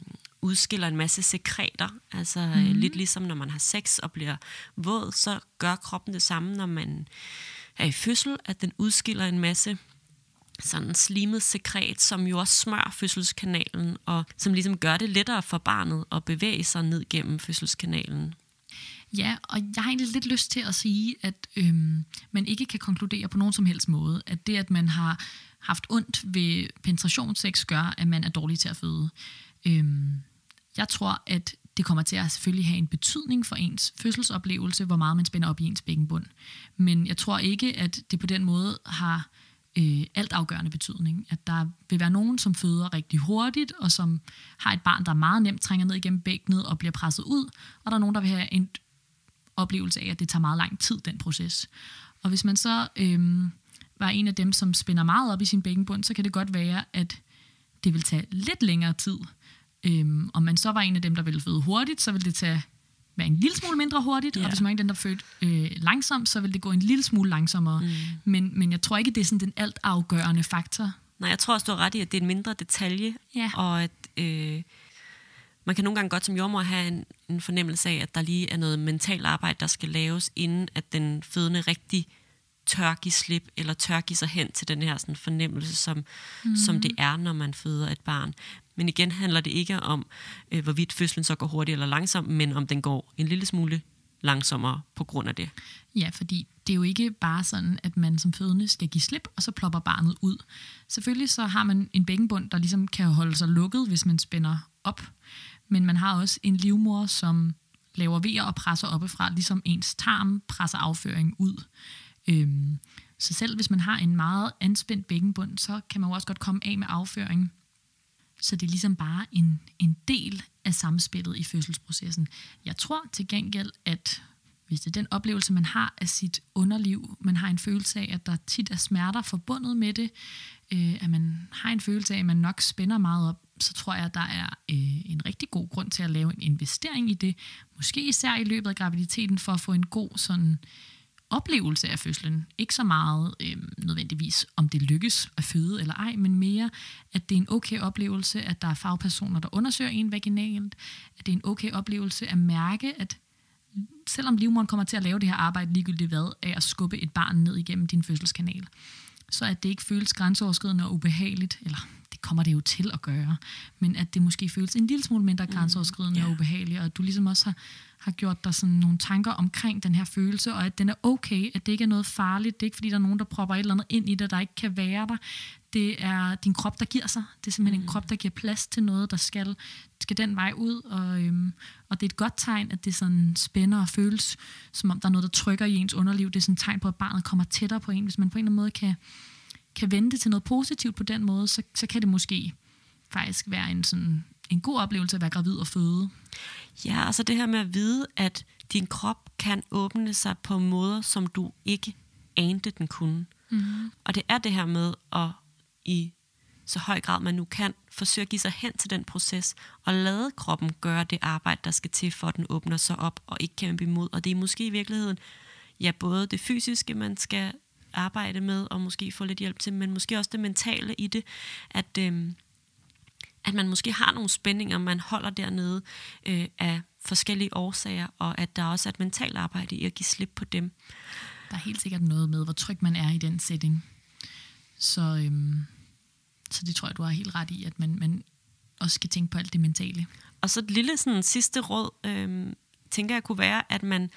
[0.42, 1.88] udskiller en masse sekreter.
[2.12, 2.72] Altså mm-hmm.
[2.72, 4.36] lidt ligesom når man har sex og bliver
[4.76, 7.08] våd, så gør kroppen det samme, når man
[7.78, 9.78] er i fødsel, at den udskiller en masse
[10.64, 15.58] sådan slimet sekret, som jo også smører fødselskanalen, og som ligesom gør det lettere for
[15.58, 18.34] barnet at bevæge sig ned gennem fødselskanalen.
[19.16, 22.78] Ja, og jeg har egentlig lidt lyst til at sige, at øhm, man ikke kan
[22.78, 25.24] konkludere på nogen som helst måde, at det, at man har
[25.58, 29.10] haft ondt ved penetrationssex, gør, at man er dårlig til at føde.
[29.66, 30.22] Øhm,
[30.76, 34.96] jeg tror, at det kommer til at selvfølgelig have en betydning for ens fødselsoplevelse, hvor
[34.96, 36.24] meget man spænder op i ens bækkenbund.
[36.76, 39.28] Men jeg tror ikke, at det på den måde har
[39.78, 41.26] øh, altafgørende betydning.
[41.30, 44.20] At der vil være nogen, som føder rigtig hurtigt, og som
[44.58, 47.50] har et barn, der meget nemt trænger ned igennem bækkenet og bliver presset ud,
[47.84, 48.70] og der er nogen, der vil have en
[49.56, 51.68] oplevelse af, at det tager meget lang tid, den proces.
[52.22, 53.44] Og hvis man så øh,
[54.00, 56.54] var en af dem, som spænder meget op i sin bækkenbund, så kan det godt
[56.54, 57.20] være, at
[57.84, 59.18] det vil tage lidt længere tid.
[59.86, 62.34] Øhm, om man så var en af dem, der ville føde hurtigt, så vil det
[62.34, 62.62] tage
[63.16, 64.42] være en lille smule mindre hurtigt, ja.
[64.42, 66.70] og hvis man er en af dem, der født øh, langsomt, så vil det gå
[66.70, 67.80] en lille smule langsommere.
[67.80, 67.88] Mm.
[68.24, 70.92] Men, men jeg tror ikke, det er sådan den alt afgørende faktor.
[71.18, 73.50] Nej, jeg tror også, du har ret i, at det er en mindre detalje, Ja.
[73.54, 74.62] og at øh,
[75.64, 78.50] man kan nogle gange godt som jordmor have en, en fornemmelse af, at der lige
[78.50, 82.06] er noget mentalt arbejde, der skal laves, inden at den fødende rigtig
[82.66, 86.04] tør give slip, eller tør give sig hen til den her sådan, fornemmelse, som,
[86.44, 86.56] mm.
[86.56, 88.34] som det er, når man føder et barn.
[88.76, 90.06] Men igen handler det ikke om,
[90.52, 93.80] øh, hvorvidt fødslen så går hurtigt eller langsomt, men om den går en lille smule
[94.20, 95.50] langsommere på grund af det.
[95.96, 99.28] Ja, fordi det er jo ikke bare sådan, at man som fødende skal give slip,
[99.36, 100.36] og så plopper barnet ud.
[100.88, 104.68] Selvfølgelig så har man en bækkenbund, der ligesom kan holde sig lukket, hvis man spænder
[104.84, 105.02] op.
[105.68, 107.54] Men man har også en livmor, som
[107.94, 111.64] laver vejer og presser oppefra, ligesom ens tarm presser afføring ud.
[112.28, 112.78] Øhm,
[113.18, 116.38] så selv hvis man har en meget anspændt bækkenbund, så kan man jo også godt
[116.38, 117.52] komme af med afføring.
[118.42, 122.28] Så det er ligesom bare en, en del af samspillet i fødselsprocessen.
[122.64, 124.22] Jeg tror til gengæld, at
[124.66, 128.10] hvis det er den oplevelse, man har af sit underliv, man har en følelse af,
[128.12, 130.10] at der tit er smerter forbundet med det,
[130.72, 133.94] øh, at man har en følelse af, at man nok spænder meget op, så tror
[133.94, 137.14] jeg, at der er øh, en rigtig god grund til at lave en investering i
[137.14, 137.36] det.
[137.76, 140.58] Måske især i løbet af graviditeten, for at få en god sådan
[141.32, 142.46] oplevelse af fødslen.
[142.58, 146.70] Ikke så meget øh, nødvendigvis, om det lykkes at føde eller ej, men mere,
[147.12, 150.74] at det er en okay oplevelse, at der er fagpersoner, der undersøger en vaginalt,
[151.18, 153.18] at det er en okay oplevelse at mærke, at
[154.08, 157.12] selvom livmoderen kommer til at lave det her arbejde ligegyldigt hvad, af at skubbe et
[157.12, 158.66] barn ned igennem din fødselskanal,
[159.30, 161.88] så at det ikke føles grænseoverskridende og ubehageligt, eller
[162.22, 163.36] kommer det jo til at gøre,
[163.78, 166.26] men at det måske føles en lille smule mindre grænseoverskridende mm, ja.
[166.26, 167.54] og ubehageligt, og at du ligesom også har,
[167.98, 171.50] har gjort dig sådan nogle tanker omkring den her følelse, og at den er okay,
[171.54, 173.54] at det ikke er noget farligt, det er ikke fordi, der er nogen, der propper
[173.54, 175.16] et eller andet ind i dig, der ikke kan være der.
[175.72, 177.22] Det er din krop, der giver sig.
[177.44, 177.84] Det er simpelthen mm.
[177.84, 179.56] en krop, der giver plads til noget, der skal,
[180.00, 181.52] skal den vej ud, og, øhm,
[181.88, 184.36] og det er et godt tegn, at det sådan spænder og føles,
[184.72, 186.30] som om der er noget, der trykker i ens underliv.
[186.30, 188.04] Det er sådan et tegn på, at barnet kommer tættere på en.
[188.04, 188.94] Hvis man på en eller anden måde kan,
[189.74, 192.54] kan vende det til noget positivt på den måde, så, så kan det måske
[193.10, 196.10] faktisk være en, sådan, en god oplevelse at være gravid og føde.
[196.84, 201.00] Ja, altså det her med at vide, at din krop kan åbne sig på måder,
[201.00, 201.96] som du ikke
[202.36, 203.26] anede, den kunne.
[203.50, 203.90] Mm.
[204.04, 205.28] Og det er det her med at
[205.84, 206.12] i
[206.66, 209.54] så høj grad man nu kan, forsøge at give sig hen til den proces,
[209.84, 213.20] og lade kroppen gøre det arbejde, der skal til, for at den åbner sig op
[213.26, 214.08] og ikke kæmpe imod.
[214.12, 215.18] Og det er måske i virkeligheden,
[215.80, 217.52] ja, både det fysiske, man skal
[217.94, 221.24] arbejde med, og måske få lidt hjælp til, men måske også det mentale i det,
[221.70, 222.36] at, øhm,
[223.44, 225.82] at man måske har nogle spændinger, man holder dernede
[226.26, 230.04] øh, af forskellige årsager, og at der også er et mentalt arbejde i at give
[230.04, 230.72] slip på dem.
[231.50, 233.84] Der er helt sikkert noget med, hvor tryg man er i den setting.
[234.78, 235.66] Så, øhm,
[236.50, 238.24] så det tror jeg, du har helt ret i, at man, man
[238.80, 240.06] også skal tænke på alt det mentale.
[240.40, 242.52] Og så et lille sådan, sidste råd, øh,
[242.90, 244.10] tænker jeg kunne være, at man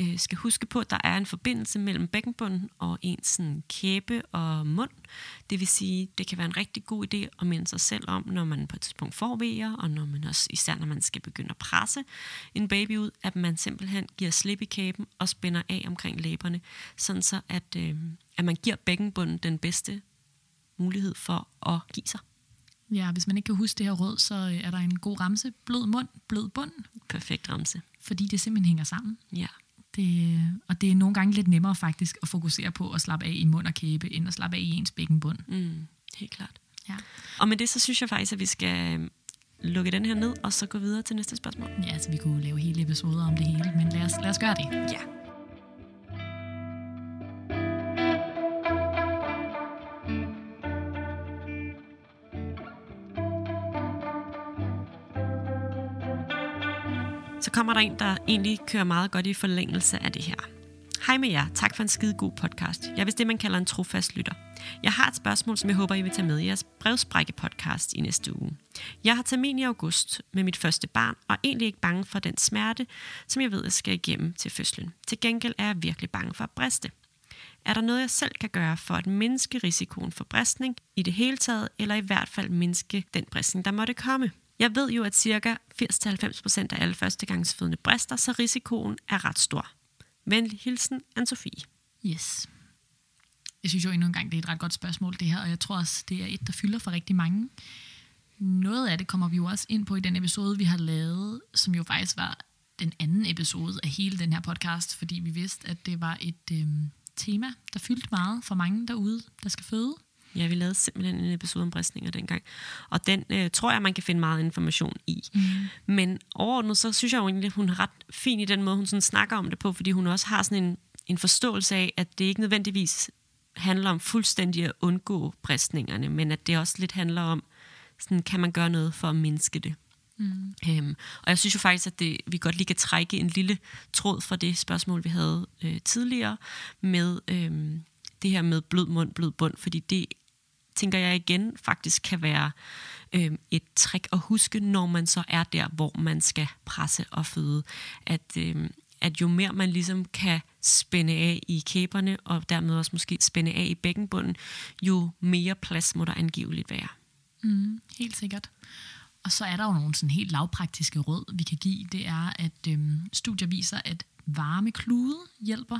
[0.00, 4.22] øh, skal huske på, at der er en forbindelse mellem bækkenbunden og ens sådan, kæbe
[4.26, 4.90] og mund.
[5.50, 8.28] Det vil sige, det kan være en rigtig god idé at minde sig selv om,
[8.28, 11.22] når man på et tidspunkt får vejer, og når man også, især når man skal
[11.22, 12.04] begynde at presse
[12.54, 16.60] en baby ud, at man simpelthen giver slip i kæben og spænder af omkring læberne,
[16.96, 17.94] sådan så at, øh,
[18.36, 20.02] at man giver bækkenbunden den bedste
[20.78, 22.20] mulighed for at give sig.
[22.90, 25.20] Ja, hvis man ikke kan huske det her råd, så øh, er der en god
[25.20, 25.52] ramse.
[25.64, 26.70] Blød mund, blød bund,
[27.08, 27.80] Perfekt ramse.
[28.00, 29.18] fordi det simpelthen hænger sammen.
[29.32, 29.46] Ja.
[29.96, 33.32] Det, og det er nogle gange lidt nemmere faktisk at fokusere på at slappe af
[33.34, 35.38] i mund og kæbe, end at slappe af i ens bækkenbund.
[35.48, 36.60] Mm, helt klart.
[36.88, 36.96] Ja.
[37.40, 39.08] Og med det, så synes jeg faktisk, at vi skal øh,
[39.60, 41.70] lukke den her ned, og så gå videre til næste spørgsmål.
[41.86, 44.38] ja, altså vi kunne lave hele episoder om det hele, men lad os, lad os
[44.38, 44.92] gøre det.
[44.92, 45.15] Ja.
[57.46, 60.36] Så kommer der en, der egentlig kører meget godt i forlængelse af det her.
[61.06, 61.46] Hej med jer.
[61.54, 62.82] Tak for en skide god podcast.
[62.82, 64.32] Jeg er vist det, man kalder en trofast lytter.
[64.82, 67.92] Jeg har et spørgsmål, som jeg håber, I vil tage med i jeres brevsprække podcast
[67.92, 68.56] i næste uge.
[69.04, 72.18] Jeg har termin i august med mit første barn, og er egentlig ikke bange for
[72.18, 72.86] den smerte,
[73.26, 74.94] som jeg ved, jeg skal igennem til fødslen.
[75.06, 76.90] Til gengæld er jeg virkelig bange for at briste.
[77.64, 81.12] Er der noget, jeg selv kan gøre for at mindske risikoen for bristning i det
[81.12, 84.30] hele taget, eller i hvert fald mindske den bristning, der måtte komme?
[84.58, 85.56] Jeg ved jo, at ca.
[85.82, 89.70] 80-90% af alle førstegangsfødende brister, så risikoen er ret stor.
[90.26, 91.62] Venlig hilsen, Anne-Sophie.
[92.06, 92.48] Yes.
[93.62, 95.48] Jeg synes jo endnu en gang, det er et ret godt spørgsmål, det her, og
[95.48, 97.48] jeg tror også, det er et, der fylder for rigtig mange.
[98.38, 101.40] Noget af det kommer vi jo også ind på i den episode, vi har lavet,
[101.54, 102.38] som jo faktisk var
[102.78, 106.50] den anden episode af hele den her podcast, fordi vi vidste, at det var et
[106.52, 106.66] øh,
[107.16, 109.94] tema, der fyldte meget for mange derude, der skal føde.
[110.36, 112.42] Ja, vi lavede simpelthen en episode om bristninger dengang.
[112.90, 115.22] Og den øh, tror jeg, man kan finde meget information i.
[115.34, 115.40] Mm.
[115.86, 118.76] Men overordnet, så synes jeg jo egentlig, at hun er ret fin i den måde,
[118.76, 121.92] hun sådan snakker om det på, fordi hun også har sådan en, en forståelse af,
[121.96, 123.10] at det ikke nødvendigvis
[123.56, 127.42] handler om fuldstændig at undgå bristningerne, men at det også lidt handler om,
[127.98, 129.74] sådan, kan man gøre noget for at mindske det.
[130.18, 130.54] Mm.
[130.68, 133.58] Øhm, og jeg synes jo faktisk, at det, vi godt lige kan trække en lille
[133.92, 136.36] tråd fra det spørgsmål, vi havde øh, tidligere,
[136.80, 137.84] med øhm,
[138.22, 140.06] det her med blød mund, blød bund, fordi det
[140.76, 142.50] tænker jeg igen faktisk kan være
[143.12, 147.26] øh, et trick at huske, når man så er der, hvor man skal presse og
[147.26, 147.62] føde.
[148.06, 152.90] At, øh, at jo mere man ligesom kan spænde af i kæberne, og dermed også
[152.92, 154.36] måske spænde af i bækkenbunden,
[154.82, 156.88] jo mere plads må der angiveligt være.
[157.42, 158.50] Mm, helt sikkert.
[159.24, 161.86] Og så er der jo nogle sådan helt lavpraktiske råd, vi kan give.
[161.92, 165.78] Det er, at øhm, studier viser, at varme klude hjælper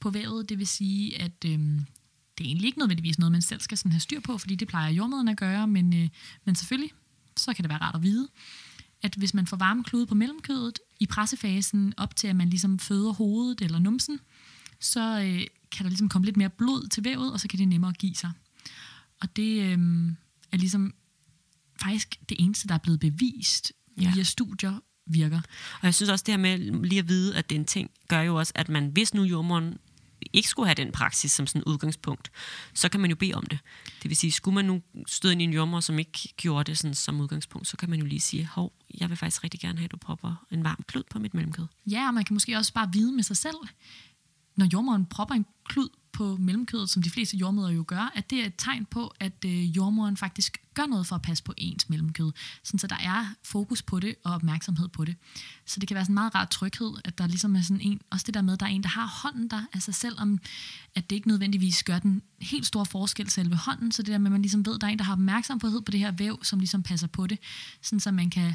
[0.00, 0.48] på vævet.
[0.48, 1.86] Det vil sige, at øhm,
[2.38, 4.68] det er egentlig ikke nødvendigvis noget, man selv skal sådan have styr på, fordi det
[4.68, 6.08] plejer jordmøderne at gøre, men, øh,
[6.44, 6.90] men selvfølgelig,
[7.36, 8.28] så kan det være rart at vide,
[9.02, 12.78] at hvis man får varme klude på mellemkødet i pressefasen, op til at man ligesom
[12.78, 14.20] føder hovedet eller numsen,
[14.80, 17.68] så øh, kan der ligesom komme lidt mere blod til vævet, og så kan det
[17.68, 18.32] nemmere give sig.
[19.20, 19.78] Og det øh,
[20.52, 20.94] er ligesom
[21.82, 24.12] faktisk det eneste, der er blevet bevist ja.
[24.14, 25.40] via studier virker.
[25.80, 27.90] Og jeg synes også, det her med lige at vide, at det er en ting,
[28.08, 29.78] gør jo også, at man, hvis nu jordmoren
[30.32, 32.30] ikke skulle have den praksis som sådan udgangspunkt,
[32.74, 33.58] så kan man jo bede om det.
[34.02, 36.78] Det vil sige, skulle man nu støde ind i en jommer, som ikke gjorde det
[36.78, 39.78] sådan som udgangspunkt, så kan man jo lige sige, hov, jeg vil faktisk rigtig gerne
[39.78, 41.66] have, at du propper en varm klud på mit mellemkød.
[41.86, 43.56] Ja, og man kan måske også bare vide med sig selv,
[44.56, 48.40] når jordmoren propper en klud på mellemkødet, som de fleste jordmøder jo gør, at det
[48.40, 51.88] er et tegn på, at øh, jordmoren faktisk gør noget for at passe på ens
[51.88, 52.32] mellemkød.
[52.62, 55.16] Sådan, så der er fokus på det og opmærksomhed på det.
[55.66, 58.00] Så det kan være sådan en meget rar tryghed, at der ligesom er sådan en,
[58.10, 60.38] også det der med, at der er en, der har hånden der, altså selvom
[60.94, 64.26] at det ikke nødvendigvis gør den helt store forskel selve hånden, så det der med,
[64.26, 66.44] at man ligesom ved, at der er en, der har opmærksomhed på det her væv,
[66.44, 67.38] som ligesom passer på det,
[67.82, 68.54] sådan så man kan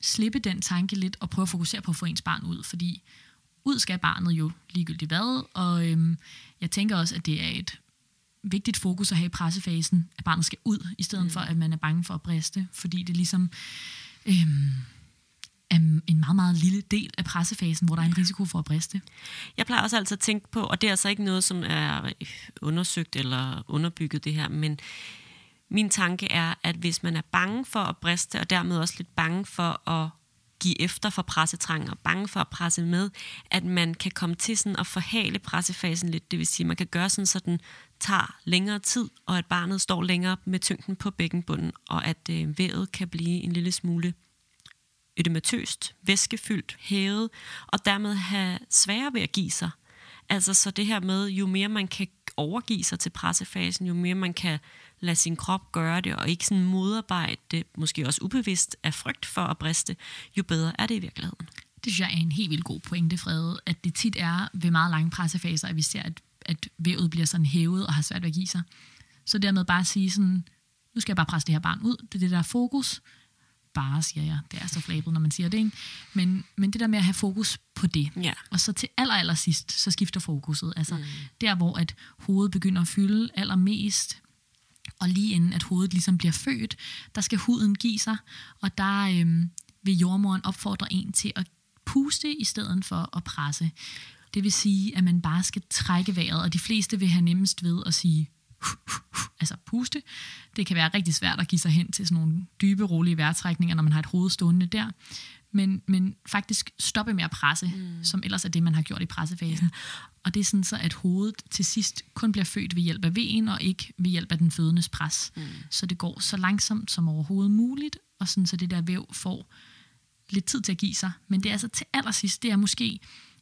[0.00, 3.02] slippe den tanke lidt og prøve at fokusere på at få ens barn ud, fordi
[3.68, 6.18] ud skal barnet jo ligegyldigt hvad, og øhm,
[6.60, 7.80] jeg tænker også, at det er et
[8.42, 11.30] vigtigt fokus at have i pressefasen, at barnet skal ud, i stedet mm.
[11.30, 13.50] for, at man er bange for at briste, fordi det ligesom
[14.26, 14.70] øhm,
[15.70, 15.76] er
[16.06, 19.00] en meget, meget lille del af pressefasen, hvor der er en risiko for at briste.
[19.56, 22.12] Jeg plejer også altid at tænke på, og det er altså ikke noget, som er
[22.62, 24.78] undersøgt eller underbygget det her, men
[25.70, 29.16] min tanke er, at hvis man er bange for at briste, og dermed også lidt
[29.16, 30.08] bange for at
[30.60, 33.10] give efter for pressetrang og bange for at presse med,
[33.50, 36.30] at man kan komme til sådan at forhale pressefasen lidt.
[36.30, 37.60] Det vil sige, at man kan gøre sådan, så den
[38.00, 42.58] tager længere tid, og at barnet står længere med tyngden på bækkenbunden, og at øh,
[42.58, 44.14] vævet kan blive en lille smule
[45.18, 47.30] ødematøst, væskefyldt, hævet,
[47.66, 49.70] og dermed have sværere ved at give sig.
[50.28, 54.14] Altså så det her med, jo mere man kan overgive sig til pressefasen, jo mere
[54.14, 54.58] man kan
[55.00, 59.26] lade sin krop gøre det, og ikke sådan modarbejde det, måske også ubevidst af frygt
[59.26, 59.96] for at briste,
[60.36, 61.48] jo bedre er det i virkeligheden.
[61.84, 64.70] Det synes jeg er en helt vildt god pointe, Frede, at det tit er ved
[64.70, 68.22] meget lange pressefaser, at vi ser, at, at vævet bliver sådan hævet og har svært
[68.22, 68.62] ved at give sig.
[69.24, 70.44] Så dermed bare at sige sådan,
[70.94, 73.00] nu skal jeg bare presse det her barn ud, det er det der fokus,
[73.74, 74.38] bare, siger jeg.
[74.50, 75.70] Det er så flabet, når man siger det, ikke?
[76.14, 78.10] Men, men det der med at have fokus på det.
[78.16, 78.32] Ja.
[78.50, 80.72] Og så til aller, aller sidst, så skifter fokuset.
[80.76, 81.02] Altså mm.
[81.40, 84.22] der, hvor at hovedet begynder at fylde allermest,
[85.00, 86.76] og lige inden at hovedet ligesom bliver født,
[87.14, 88.16] der skal huden give sig,
[88.60, 89.50] og der øhm,
[89.82, 91.46] vil jordmoren opfordre en til at
[91.84, 93.70] puste i stedet for at presse.
[94.34, 97.64] Det vil sige, at man bare skal trække vejret, og de fleste vil have nemmest
[97.64, 98.30] ved at sige,
[99.40, 100.02] altså puste.
[100.56, 103.76] Det kan være rigtig svært at give sig hen til sådan nogle dybe, rolige vejrtrækninger,
[103.76, 104.90] når man har et hoved stående der.
[105.52, 108.04] Men, men faktisk stoppe med at presse, mm.
[108.04, 109.70] som ellers er det, man har gjort i pressefasen.
[109.72, 109.78] Ja.
[110.24, 113.16] Og det er sådan så, at hovedet til sidst kun bliver født ved hjælp af
[113.16, 115.32] venen, og ikke ved hjælp af den fødendes pres.
[115.36, 115.42] Mm.
[115.70, 119.52] Så det går så langsomt som overhovedet muligt, og sådan så det der væv får
[120.30, 121.12] lidt tid til at give sig.
[121.28, 123.00] Men det er altså til allersidst, det er måske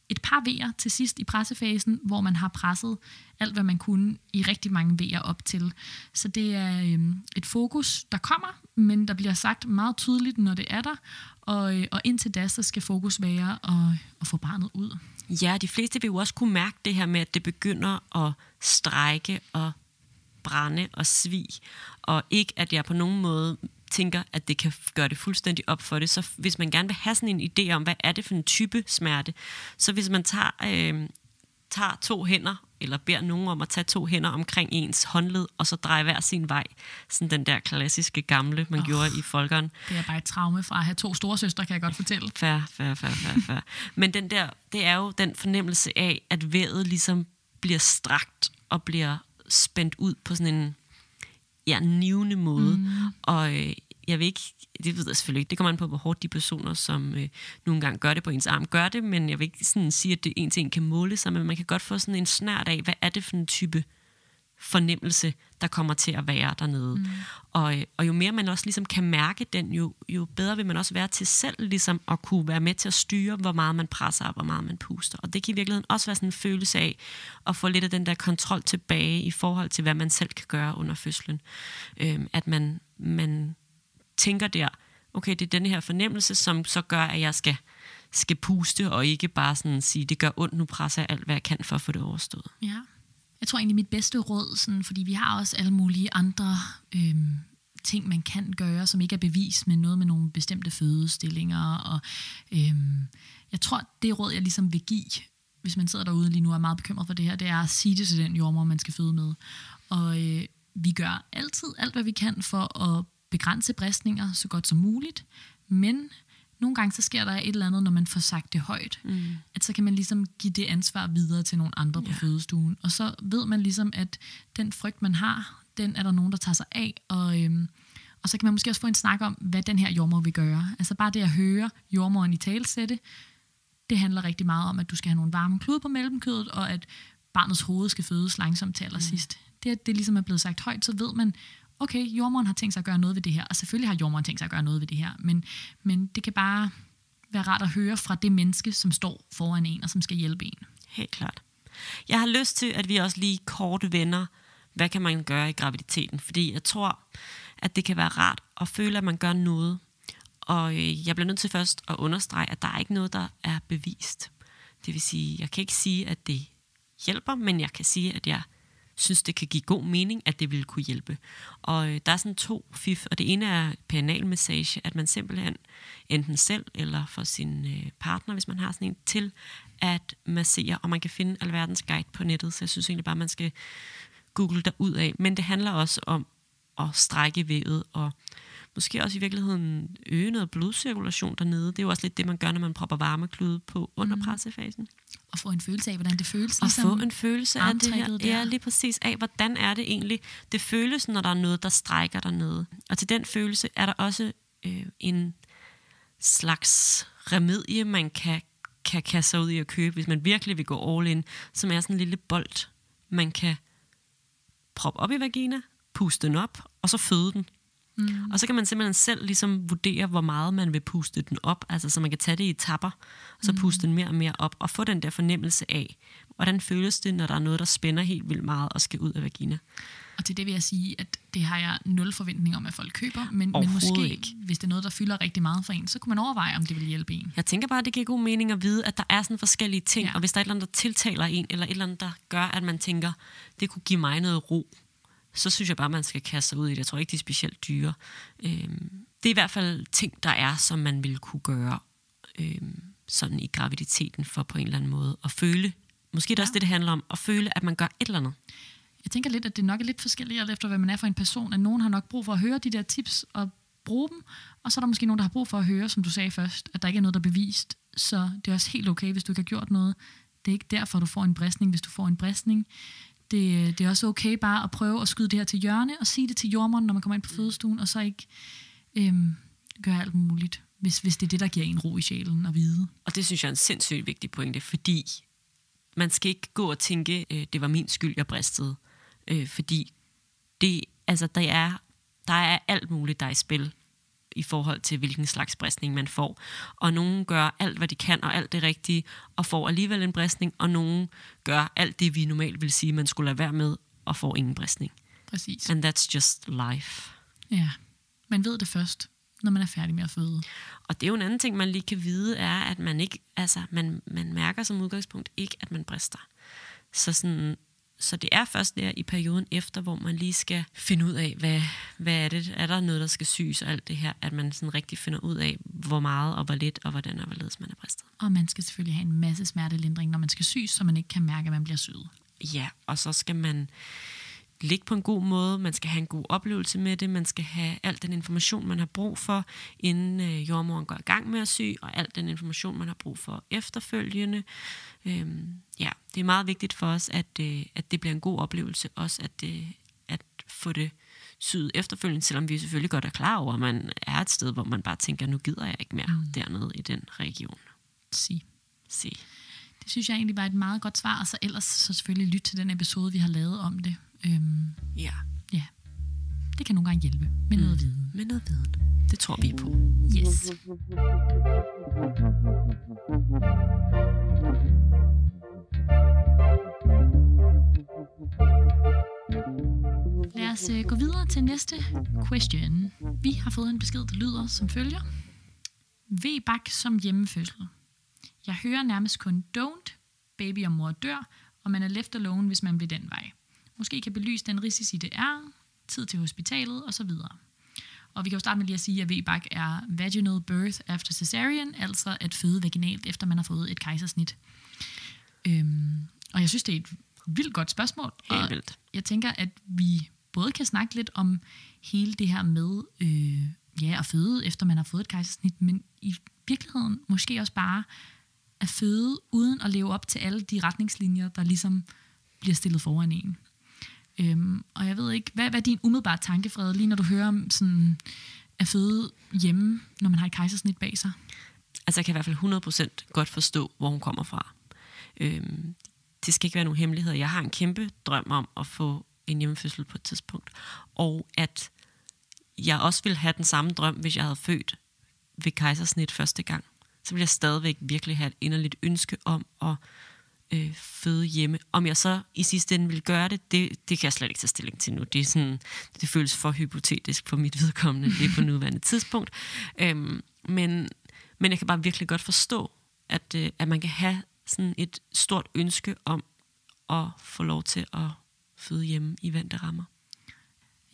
[0.09, 2.99] et par vejer til sidst i pressefasen, hvor man har presset
[3.41, 5.73] alt, hvad man kunne i rigtig mange vejer op til.
[6.13, 7.01] Så det er øh,
[7.37, 10.97] et fokus, der kommer, men der bliver sagt meget tydeligt, når det er der.
[11.41, 14.99] Og, øh, og indtil da, så skal fokus være at, at få barnet ud.
[15.29, 18.33] Ja, de fleste vil jo også kunne mærke det her med, at det begynder at
[18.61, 19.73] strække og
[20.43, 21.47] brænde og svig,
[22.03, 23.57] og ikke at jeg på nogen måde
[23.91, 26.11] tænker, at det kan gøre det fuldstændig op for det.
[26.11, 28.45] Så hvis man gerne vil have sådan en idé om, hvad er det for en
[28.45, 29.35] type smerte,
[29.79, 31.09] så hvis man tager, øh,
[31.71, 35.67] tager to hænder eller beder nogen om at tage to hænder omkring ens håndled, og
[35.67, 36.65] så dreje hver sin vej.
[37.11, 39.71] Sådan den der klassiske gamle, man oh, gjorde i folkeren.
[39.89, 42.31] Det er bare et traume fra at have to store søstre, kan jeg godt fortælle.
[42.37, 43.61] Fær, fær, fær, fær, fær.
[43.95, 47.27] Men den der, det er jo den fornemmelse af, at vejret ligesom
[47.61, 49.17] bliver strakt og bliver
[49.49, 50.77] spændt ud på sådan en
[51.67, 52.77] ja, nivende måde.
[52.77, 52.87] Mm.
[53.23, 53.73] Og øh,
[54.09, 54.41] jeg vil ikke,
[54.85, 57.29] det ved jeg selvfølgelig ikke, det kommer an på, hvor hårdt de personer, som øh,
[57.67, 60.13] nogle gange gør det på ens arm, gør det, men jeg vil ikke sådan sige,
[60.13, 62.27] at det en til en kan måle sig, men man kan godt få sådan en
[62.27, 63.85] snært af, hvad er det for en type
[64.59, 66.97] fornemmelse, der kommer til at være dernede.
[66.97, 67.07] Mm.
[67.53, 70.67] Og, øh, og jo mere man også ligesom kan mærke den, jo, jo bedre vil
[70.67, 73.75] man også være til selv ligesom at kunne være med til at styre, hvor meget
[73.75, 75.19] man presser og hvor meget man puster.
[75.23, 76.99] Og det kan i virkeligheden også være sådan en følelse af
[77.47, 80.47] at få lidt af den der kontrol tilbage i forhold til, hvad man selv kan
[80.49, 81.41] gøre under fødslen.
[81.97, 83.57] Øhm, at man, man
[84.17, 84.69] tænker der,
[85.15, 87.57] okay, det er den her fornemmelse, som så gør, at jeg skal,
[88.13, 91.35] skal puste, og ikke bare sådan sige, det gør ondt, nu presser jeg alt, hvad
[91.35, 92.47] jeg kan for at få det overstået.
[92.63, 92.81] Ja.
[93.47, 96.57] Jeg tror egentlig, mit bedste råd, sådan, fordi vi har også alle mulige andre
[96.95, 97.37] øhm,
[97.85, 101.75] ting, man kan gøre, som ikke er bevis, men noget med nogle bestemte fødestillinger.
[101.77, 102.01] Og,
[102.53, 103.09] øhm,
[103.53, 105.23] jeg tror, det råd, jeg ligesom vil give,
[105.63, 107.57] hvis man sidder derude lige nu og er meget bekymret for det her, det er
[107.57, 109.35] at sige det til den jordmor, man skal føde med.
[109.89, 114.67] Og øh, vi gør altid alt, hvad vi kan for at begrænse bristninger så godt
[114.67, 115.25] som muligt,
[115.69, 116.11] men
[116.61, 119.25] nogle gange så sker der et eller andet, når man får sagt det højt, mm.
[119.55, 122.17] at så kan man ligesom give det ansvar videre til nogle andre på ja.
[122.17, 122.77] fødestuen.
[122.83, 124.19] Og så ved man ligesom, at
[124.57, 127.69] den frygt, man har, den er der nogen, der tager sig af, og, øhm,
[128.23, 130.33] og så kan man måske også få en snak om, hvad den her jordmor vil
[130.33, 130.71] gøre.
[130.79, 132.99] Altså bare det at høre jordmoren i talsætte,
[133.91, 136.71] det handler rigtig meget om, at du skal have nogle varme klude på mellemkødet, og
[136.71, 136.87] at
[137.33, 139.39] barnets hoved skal fødes langsomt til allersidst.
[139.41, 139.53] Mm.
[139.63, 141.35] Det, at det ligesom er blevet sagt højt, så ved man,
[141.79, 144.25] okay, jordmoren har tænkt sig at gøre noget ved det her, og selvfølgelig har jordmoren
[144.25, 145.45] tænkt sig at gøre noget ved det her, men,
[145.83, 146.71] men det kan bare
[147.31, 150.45] være rart at høre fra det menneske, som står foran en, og som skal hjælpe
[150.45, 150.59] en.
[150.89, 151.43] Helt klart.
[152.09, 154.27] Jeg har lyst til, at vi også lige kort vender,
[154.75, 156.99] hvad kan man gøre i graviditeten, fordi jeg tror,
[157.59, 159.79] at det kan være rart at føle, at man gør noget.
[160.41, 163.29] Og øh, jeg bliver nødt til først at understrege, at der er ikke noget, der
[163.45, 164.31] er bevist.
[164.87, 166.47] Det vil sige, jeg kan ikke sige, at det
[167.07, 168.43] hjælper, men jeg kan sige, at jeg
[168.97, 171.19] synes, det kan give god mening, at det ville kunne hjælpe.
[171.63, 175.57] Og øh, der er sådan to fif, og det ene er perianalmassage, at man simpelthen
[176.09, 179.33] enten selv eller for sin øh, partner, hvis man har sådan en, til
[179.81, 183.17] at massere, og man kan finde alverdens guide på nettet, så jeg synes egentlig bare,
[183.17, 183.53] man skal
[184.35, 185.15] google ud af.
[185.19, 186.27] Men det handler også om
[186.79, 188.13] at strække vævet og
[188.75, 191.67] måske også i virkeligheden øge noget blodcirkulation dernede.
[191.67, 194.23] Det er jo også lidt det, man gør, når man propper varmeklude på under mm.
[195.33, 196.59] Og få en følelse af, hvordan det føles.
[196.59, 198.19] Og ligesom få en følelse af det her.
[198.25, 200.21] Ja, lige præcis af, hvordan er det egentlig.
[200.53, 202.67] Det føles, når der er noget, der strækker dernede.
[202.91, 204.33] Og til den følelse er der også
[204.67, 205.35] øh, en
[206.21, 208.43] slags remedie, man kan,
[208.85, 211.71] kan kaste sig ud i at købe, hvis man virkelig vil gå all in, som
[211.71, 212.69] er sådan en lille bold,
[213.09, 213.57] man kan
[214.75, 215.61] proppe op i vagina,
[215.95, 217.49] puste den op, og så føde den.
[217.97, 218.31] Mm.
[218.33, 221.65] Og så kan man simpelthen selv ligesom vurdere, hvor meget man vil puste den op.
[221.69, 222.91] Altså, så man kan tage det i tapper,
[223.39, 223.59] og så mm.
[223.59, 225.97] puste den mere og mere op, og få den der fornemmelse af,
[226.37, 229.13] hvordan føles det, når der er noget, der spænder helt vildt meget og skal ud
[229.13, 229.59] af vagina.
[230.19, 232.93] Og til det vil jeg sige, at det har jeg nul forventning om, at folk
[232.93, 234.27] køber, men, men måske, ikke.
[234.45, 236.67] hvis det er noget, der fylder rigtig meget for en, så kunne man overveje, om
[236.67, 237.33] det vil hjælpe en.
[237.37, 239.81] Jeg tænker bare, at det giver god mening at vide, at der er sådan forskellige
[239.81, 240.15] ting, ja.
[240.15, 242.11] og hvis der er et eller andet, der tiltaler en, eller et eller andet, der
[242.29, 243.13] gør, at man tænker,
[243.61, 244.77] det kunne give mig noget ro,
[245.37, 246.79] så synes jeg bare, man skal kaste sig ud i det.
[246.79, 247.93] Jeg tror ikke, de er specielt dyre.
[248.43, 248.91] Øhm,
[249.23, 251.79] det er i hvert fald ting, der er, som man vil kunne gøre
[252.39, 255.73] øhm, sådan i graviditeten for på en eller anden måde at føle.
[256.13, 256.45] Måske det er ja.
[256.45, 258.33] også det, det handler om, at føle, at man gør et eller andet.
[259.05, 261.07] Jeg tænker lidt, at det nok er lidt forskelligt, alt efter hvad man er for
[261.07, 261.53] en person.
[261.53, 263.51] At nogen har nok brug for at høre de der tips og
[263.85, 264.23] bruge dem,
[264.63, 266.31] og så er der måske nogen, der har brug for at høre, som du sagde
[266.31, 267.79] først, at der ikke er noget, der er bevist.
[267.97, 269.95] Så det er også helt okay, hvis du ikke har gjort noget.
[270.45, 272.67] Det er ikke derfor, du får en bristning, hvis du får en bristning.
[273.31, 276.07] Det, det er også okay bare at prøve at skyde det her til hjørne og
[276.07, 278.27] sige det til jordmoren, når man kommer ind på fødestuen, og så ikke
[278.95, 279.37] øhm,
[279.83, 282.55] gøre alt muligt, hvis, hvis det er det, der giver en ro i sjælen at
[282.55, 282.89] vide.
[283.05, 285.05] Og det synes jeg er en sindssygt vigtig pointe, fordi
[285.97, 288.77] man skal ikke gå og tænke, øh, det var min skyld, jeg bristede.
[289.29, 289.93] Øh, fordi
[290.61, 291.73] det, altså, der, er,
[292.29, 293.73] der er alt muligt, der er i spil
[294.37, 296.41] i forhold til, hvilken slags bristning man får.
[296.77, 299.05] Og nogen gør alt, hvad de kan, og alt det rigtige,
[299.37, 301.09] og får alligevel en bristning, og nogen
[301.45, 304.55] gør alt det, vi normalt vil sige, man skulle lade være med, og får ingen
[304.55, 304.93] bristning.
[305.27, 305.71] Præcis.
[305.71, 307.11] And that's just life.
[307.51, 307.71] Ja,
[308.29, 309.11] man ved det først,
[309.43, 310.43] når man er færdig med at føde.
[310.89, 313.19] Og det er jo en anden ting, man lige kan vide, er, at man ikke,
[313.37, 316.19] altså, man, man mærker som udgangspunkt ikke, at man brister.
[316.93, 317.57] Så sådan,
[317.99, 321.35] så det er først der i perioden efter, hvor man lige skal finde ud af,
[321.39, 321.63] hvad,
[321.99, 322.55] hvad er det?
[322.57, 324.13] Er der noget, der skal syes og alt det her?
[324.23, 327.27] At man sådan rigtig finder ud af, hvor meget og hvor lidt og hvordan og
[327.27, 328.05] hvorledes man er bristet.
[328.19, 331.09] Og man skal selvfølgelig have en masse smertelindring, når man skal syes, så man ikke
[331.09, 332.09] kan mærke, at man bliver syet.
[332.55, 333.71] Ja, og så skal man
[334.61, 337.45] ligge på en god måde, man skal have en god oplevelse med det, man skal
[337.45, 339.45] have al den information, man har brug for,
[339.79, 342.95] inden øh, jordmoren går i gang med at sy, og al den information, man har
[342.95, 344.43] brug for efterfølgende.
[345.05, 348.39] Øhm, ja, det er meget vigtigt for os, at, øh, at det bliver en god
[348.39, 349.71] oplevelse, også at, øh,
[350.09, 350.91] at få det
[351.39, 354.65] syet efterfølgende, selvom vi selvfølgelig godt er klar over, at man er et sted, hvor
[354.65, 356.33] man bare tænker, nu gider jeg ikke mere mm.
[356.35, 357.59] dernede i den region.
[358.13, 358.45] Sig.
[358.89, 359.11] Se.
[359.83, 362.43] Det synes jeg egentlig var et meget godt svar, og så ellers så selvfølgelig lyt
[362.43, 363.97] til den episode, vi har lavet om det.
[364.27, 365.13] Øhm, Ja,
[365.53, 365.63] ja,
[366.59, 367.63] det kan nogle gange hjælpe med mm.
[367.65, 368.11] noget viden.
[368.15, 368.75] med noget viden.
[369.11, 369.69] Det tror vi på.
[370.19, 370.53] Yes.
[380.35, 381.77] Lad os uh, gå videre til næste
[382.29, 382.93] question.
[383.23, 385.01] Vi har fået en besked, der lyder som følger.
[386.11, 387.67] V-bak som hjemmefødsel.
[388.47, 389.97] Jeg hører nærmest kun don't,
[390.39, 391.29] baby og mor dør,
[391.65, 393.31] og man er left alone, hvis man bliver den vej.
[393.79, 395.53] Måske kan belyse den risici, det er,
[395.89, 397.11] tid til hospitalet osv.
[398.15, 401.13] Og vi kan jo starte med lige at sige, at VBAC er vaginal birth after
[401.13, 404.37] cesarean, altså at føde vaginalt, efter man har fået et kejsersnit.
[405.47, 406.91] Øhm, og jeg synes, det er et
[407.27, 408.13] vildt godt spørgsmål.
[408.31, 408.79] Helt og vildt.
[408.95, 411.41] Jeg tænker, at vi både kan snakke lidt om
[411.83, 413.43] hele det her med øh,
[413.83, 416.15] ja, at føde, efter man har fået et kejsersnit, men i
[416.49, 417.85] virkeligheden måske også bare
[418.61, 421.85] at føde, uden at leve op til alle de retningslinjer, der ligesom
[422.41, 423.37] bliver stillet foran en.
[424.21, 427.29] Øhm, og jeg ved ikke, hvad, hvad er din umiddelbare tankefred, lige når du hører
[427.29, 427.99] om sådan
[428.59, 429.11] at føde
[429.43, 431.13] hjemme, når man har et kejsersnit bag sig?
[431.87, 434.55] Altså, jeg kan i hvert fald 100% godt forstå, hvor hun kommer fra.
[435.21, 435.75] Øhm,
[436.27, 437.13] det skal ikke være nogen hemmelighed.
[437.13, 440.51] Jeg har en kæmpe drøm om at få en hjemmefødsel på et tidspunkt.
[440.95, 441.71] Og at
[442.59, 444.79] jeg også ville have den samme drøm, hvis jeg havde født
[445.45, 446.65] ved kejsersnit første gang.
[447.05, 449.75] Så ville jeg stadigvæk virkelig have et inderligt ønske om at
[450.51, 451.59] øh, føde hjemme.
[451.73, 454.39] Om jeg så i sidste ende vil gøre det, det, det kan jeg slet ikke
[454.39, 455.05] tage stilling til nu.
[455.05, 455.61] Det, er sådan,
[456.01, 459.31] det føles for hypotetisk for mit vedkommende, det er på nuværende tidspunkt.
[459.79, 460.89] Øhm, men,
[461.39, 462.71] men jeg kan bare virkelig godt forstå,
[463.09, 466.25] at, øh, at man kan have sådan et stort ønske om
[466.91, 468.11] at få lov til at
[468.57, 469.85] føde hjemme i vante rammer.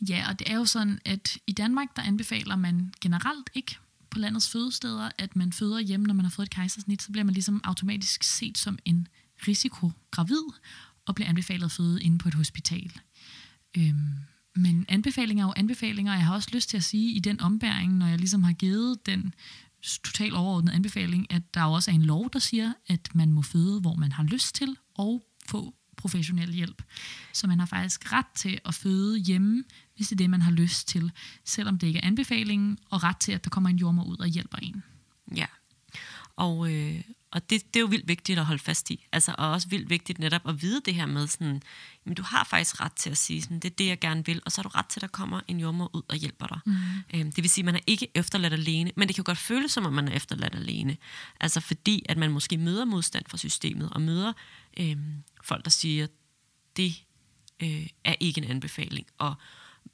[0.09, 3.77] Ja, og det er jo sådan, at i Danmark, der anbefaler man generelt ikke
[4.09, 7.23] på landets fødesteder, at man føder hjemme, når man har fået et kejsersnit, så bliver
[7.23, 9.07] man ligesom automatisk set som en
[9.47, 10.43] risiko gravid
[11.05, 12.91] og bliver anbefalet at føde inde på et hospital.
[13.77, 14.13] Øhm,
[14.55, 17.41] men anbefalinger er jo anbefalinger, og jeg har også lyst til at sige i den
[17.41, 19.33] ombæring, når jeg ligesom har givet den
[19.81, 23.41] totalt overordnede anbefaling, at der jo også er en lov, der siger, at man må
[23.41, 26.83] føde, hvor man har lyst til, og få professionel hjælp.
[27.33, 29.63] Så man har faktisk ret til at føde hjemme,
[29.95, 31.11] hvis det er det, man har lyst til,
[31.45, 34.27] selvom det ikke er anbefalingen, og ret til, at der kommer en jordmor ud og
[34.27, 34.83] hjælper en.
[35.35, 35.45] Ja,
[36.35, 37.01] og, øh,
[37.33, 39.07] og det, det er jo vildt vigtigt at holde fast i.
[39.11, 41.61] Altså, og også vildt vigtigt netop at vide det her med, sådan,
[42.05, 44.41] jamen, du har faktisk ret til at sige, sådan, det er det, jeg gerne vil,
[44.45, 46.59] og så har du ret til, at der kommer en jordmor ud og hjælper dig.
[46.65, 46.73] Mm.
[47.13, 49.37] Øhm, det vil sige, at man er ikke efterladt alene, men det kan jo godt
[49.37, 50.97] føles som, om man er efterladt alene.
[51.39, 54.33] Altså fordi, at man måske møder modstand fra systemet, og møder
[54.79, 56.07] øhm, folk, der siger,
[56.77, 57.03] det
[57.59, 59.07] øh, er ikke en anbefaling.
[59.17, 59.35] Og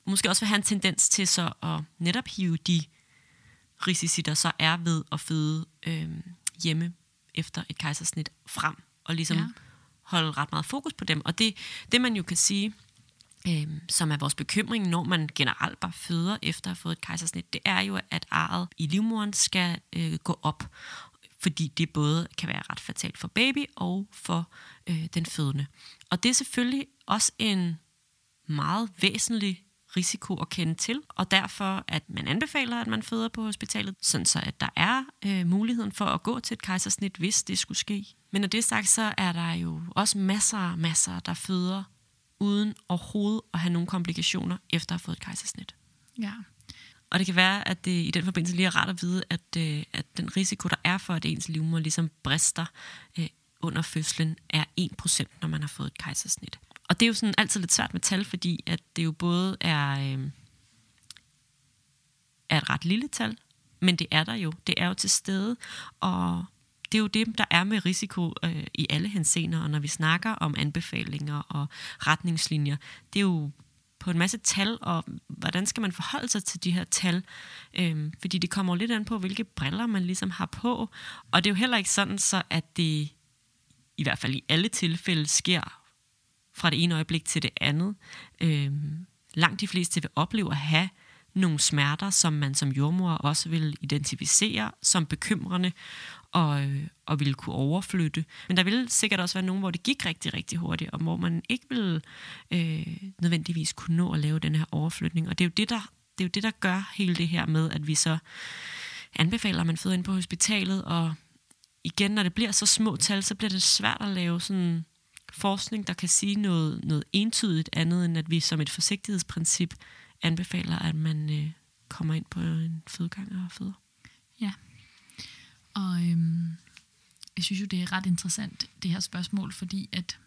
[0.06, 2.82] måske også vil have en tendens til så at netop hive de
[3.88, 6.10] risici, der så er ved at føde øh,
[6.64, 6.94] hjemme
[7.40, 9.44] efter et kejsersnit frem, og ligesom Ja.
[10.04, 11.22] holde ret meget fokus på dem.
[11.26, 11.58] Og det,
[11.92, 12.74] det man jo kan sige,
[13.48, 17.02] øh, som er vores bekymring, når man generelt bare føder efter at have fået et
[17.02, 20.64] kejsersnit, det er jo, at arret i livmoderen skal øh, gå op,
[21.40, 24.52] fordi det både kan være ret fatalt for baby og for
[24.88, 25.66] øh, den fødende.
[26.10, 27.80] Og det er selvfølgelig også en
[28.48, 29.64] meget væsentlig
[29.98, 34.26] risiko at kende til, og derfor at man anbefaler, at man føder på hospitalet, sådan
[34.26, 37.78] så at der er øh, muligheden for at gå til et kejsersnit, hvis det skulle
[37.78, 38.06] ske.
[38.32, 41.84] Men når det er sagt, så er der jo også masser masser, der føder
[42.40, 45.76] uden overhovedet at have nogle komplikationer efter at have fået et kejsersnit.
[46.20, 46.34] Ja.
[47.10, 49.58] Og det kan være, at det i den forbindelse lige er rart at vide, at,
[49.58, 52.66] øh, at den risiko, der er for, at ens livmor ligesom brister
[53.20, 53.28] øh,
[53.62, 56.60] under fødslen, er 1%, når man har fået et kejsersnit.
[56.90, 59.58] Og det er jo sådan altid lidt svært med tal, fordi at det jo både
[59.62, 60.30] er, øh,
[62.50, 63.38] er et ret lille tal,
[63.80, 64.52] men det er der jo.
[64.68, 65.58] Det er jo til stede,
[66.00, 66.46] og
[66.92, 69.88] det er jo det, der er med risiko øh, i alle henseender, og når vi
[69.88, 71.68] snakker om anbefalinger og
[72.00, 72.78] retningslinjer,
[73.14, 73.52] det er jo
[74.00, 77.24] på en masse tal, og hvordan skal man forholde sig til de her tal?
[77.74, 80.90] Øhm, fordi det kommer jo lidt an på, hvilke briller man ligesom har på.
[81.32, 83.10] Og det er jo heller ikke sådan, så at det
[83.98, 85.79] i hvert fald i alle tilfælde sker
[86.60, 87.96] fra det ene øjeblik til det andet.
[88.42, 88.72] Øh,
[89.34, 90.90] langt de fleste vil opleve at have
[91.34, 95.72] nogle smerter, som man som jordmor også vil identificere som bekymrende
[96.32, 98.26] og, øh, og ville kunne overflytte.
[98.48, 101.18] Men der ville sikkert også være nogen, hvor det gik rigtig, rigtig hurtigt, og hvor
[101.18, 102.02] man ikke ville
[102.52, 102.88] øh,
[103.22, 105.30] nødvendigvis kunne nå at lave den her overflytning.
[105.30, 107.46] Og det er jo det, der, det er jo det, der gør hele det her
[107.46, 108.18] med, at vi så
[109.16, 111.14] anbefaler, at man føder ind på hospitalet, og
[111.84, 114.86] igen, når det bliver så små tal, så bliver det svært at lave sådan
[115.40, 119.74] forskning, der kan sige noget, noget entydigt andet, end at vi som et forsigtighedsprincip
[120.22, 121.52] anbefaler, at man øh,
[121.90, 123.82] kommer ind på en fødegang og føder.
[124.42, 124.52] Ja.
[125.74, 126.48] Og øhm,
[127.38, 130.20] jeg synes jo, det er ret interessant, det her spørgsmål, fordi at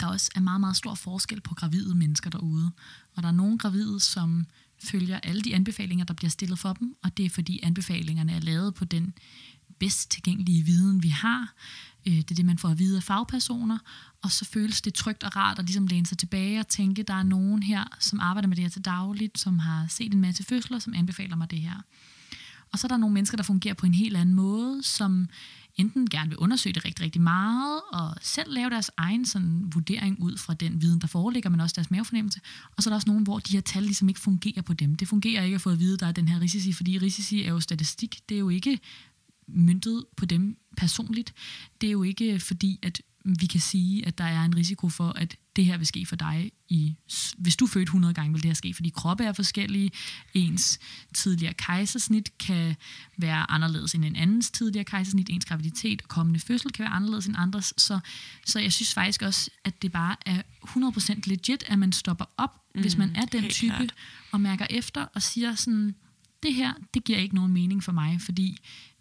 [0.00, 2.70] der også er meget, meget stor forskel på gravide mennesker derude.
[3.14, 4.46] Og der er nogle gravide, som
[4.84, 8.40] følger alle de anbefalinger, der bliver stillet for dem, og det er fordi anbefalingerne er
[8.40, 9.14] lavet på den
[9.78, 11.54] bedst tilgængelige viden, vi har.
[12.06, 13.78] Øh, det er det, man får at vide af fagpersoner,
[14.22, 17.14] og så føles det trygt og rart at ligesom læne sig tilbage og tænke, der
[17.14, 20.44] er nogen her, som arbejder med det her til dagligt, som har set en masse
[20.44, 21.82] fødsler, som anbefaler mig det her.
[22.72, 25.28] Og så er der nogle mennesker, der fungerer på en helt anden måde, som
[25.76, 30.20] enten gerne vil undersøge det rigtig, rigtig meget, og selv lave deres egen sådan, vurdering
[30.20, 32.40] ud fra den viden, der foreligger, men også deres mavefornemmelse.
[32.76, 34.94] Og så er der også nogen, hvor de her tal ligesom ikke fungerer på dem.
[34.94, 37.44] Det fungerer ikke at få at vide, at der er den her risici, fordi risici
[37.44, 38.20] er jo statistik.
[38.28, 38.80] Det er jo ikke
[39.48, 41.34] myntet på dem personligt.
[41.80, 45.08] Det er jo ikke fordi, at vi kan sige, at der er en risiko for,
[45.08, 46.52] at det her vil ske for dig.
[46.68, 46.94] I,
[47.38, 49.90] hvis du født 100 gange, vil det her ske, fordi kroppe er forskellige.
[50.34, 50.78] Ens
[51.14, 52.76] tidligere kejsersnit kan
[53.16, 55.30] være anderledes end en andens tidligere kejsersnit.
[55.30, 57.74] Ens graviditet og kommende fødsel kan være anderledes end andres.
[57.76, 57.98] Så,
[58.46, 62.50] så jeg synes faktisk også, at det bare er 100% legit, at man stopper op,
[62.74, 63.94] mm, hvis man er den type, klart.
[64.32, 65.94] og mærker efter og siger sådan,
[66.42, 68.58] det her, det giver ikke nogen mening for mig, fordi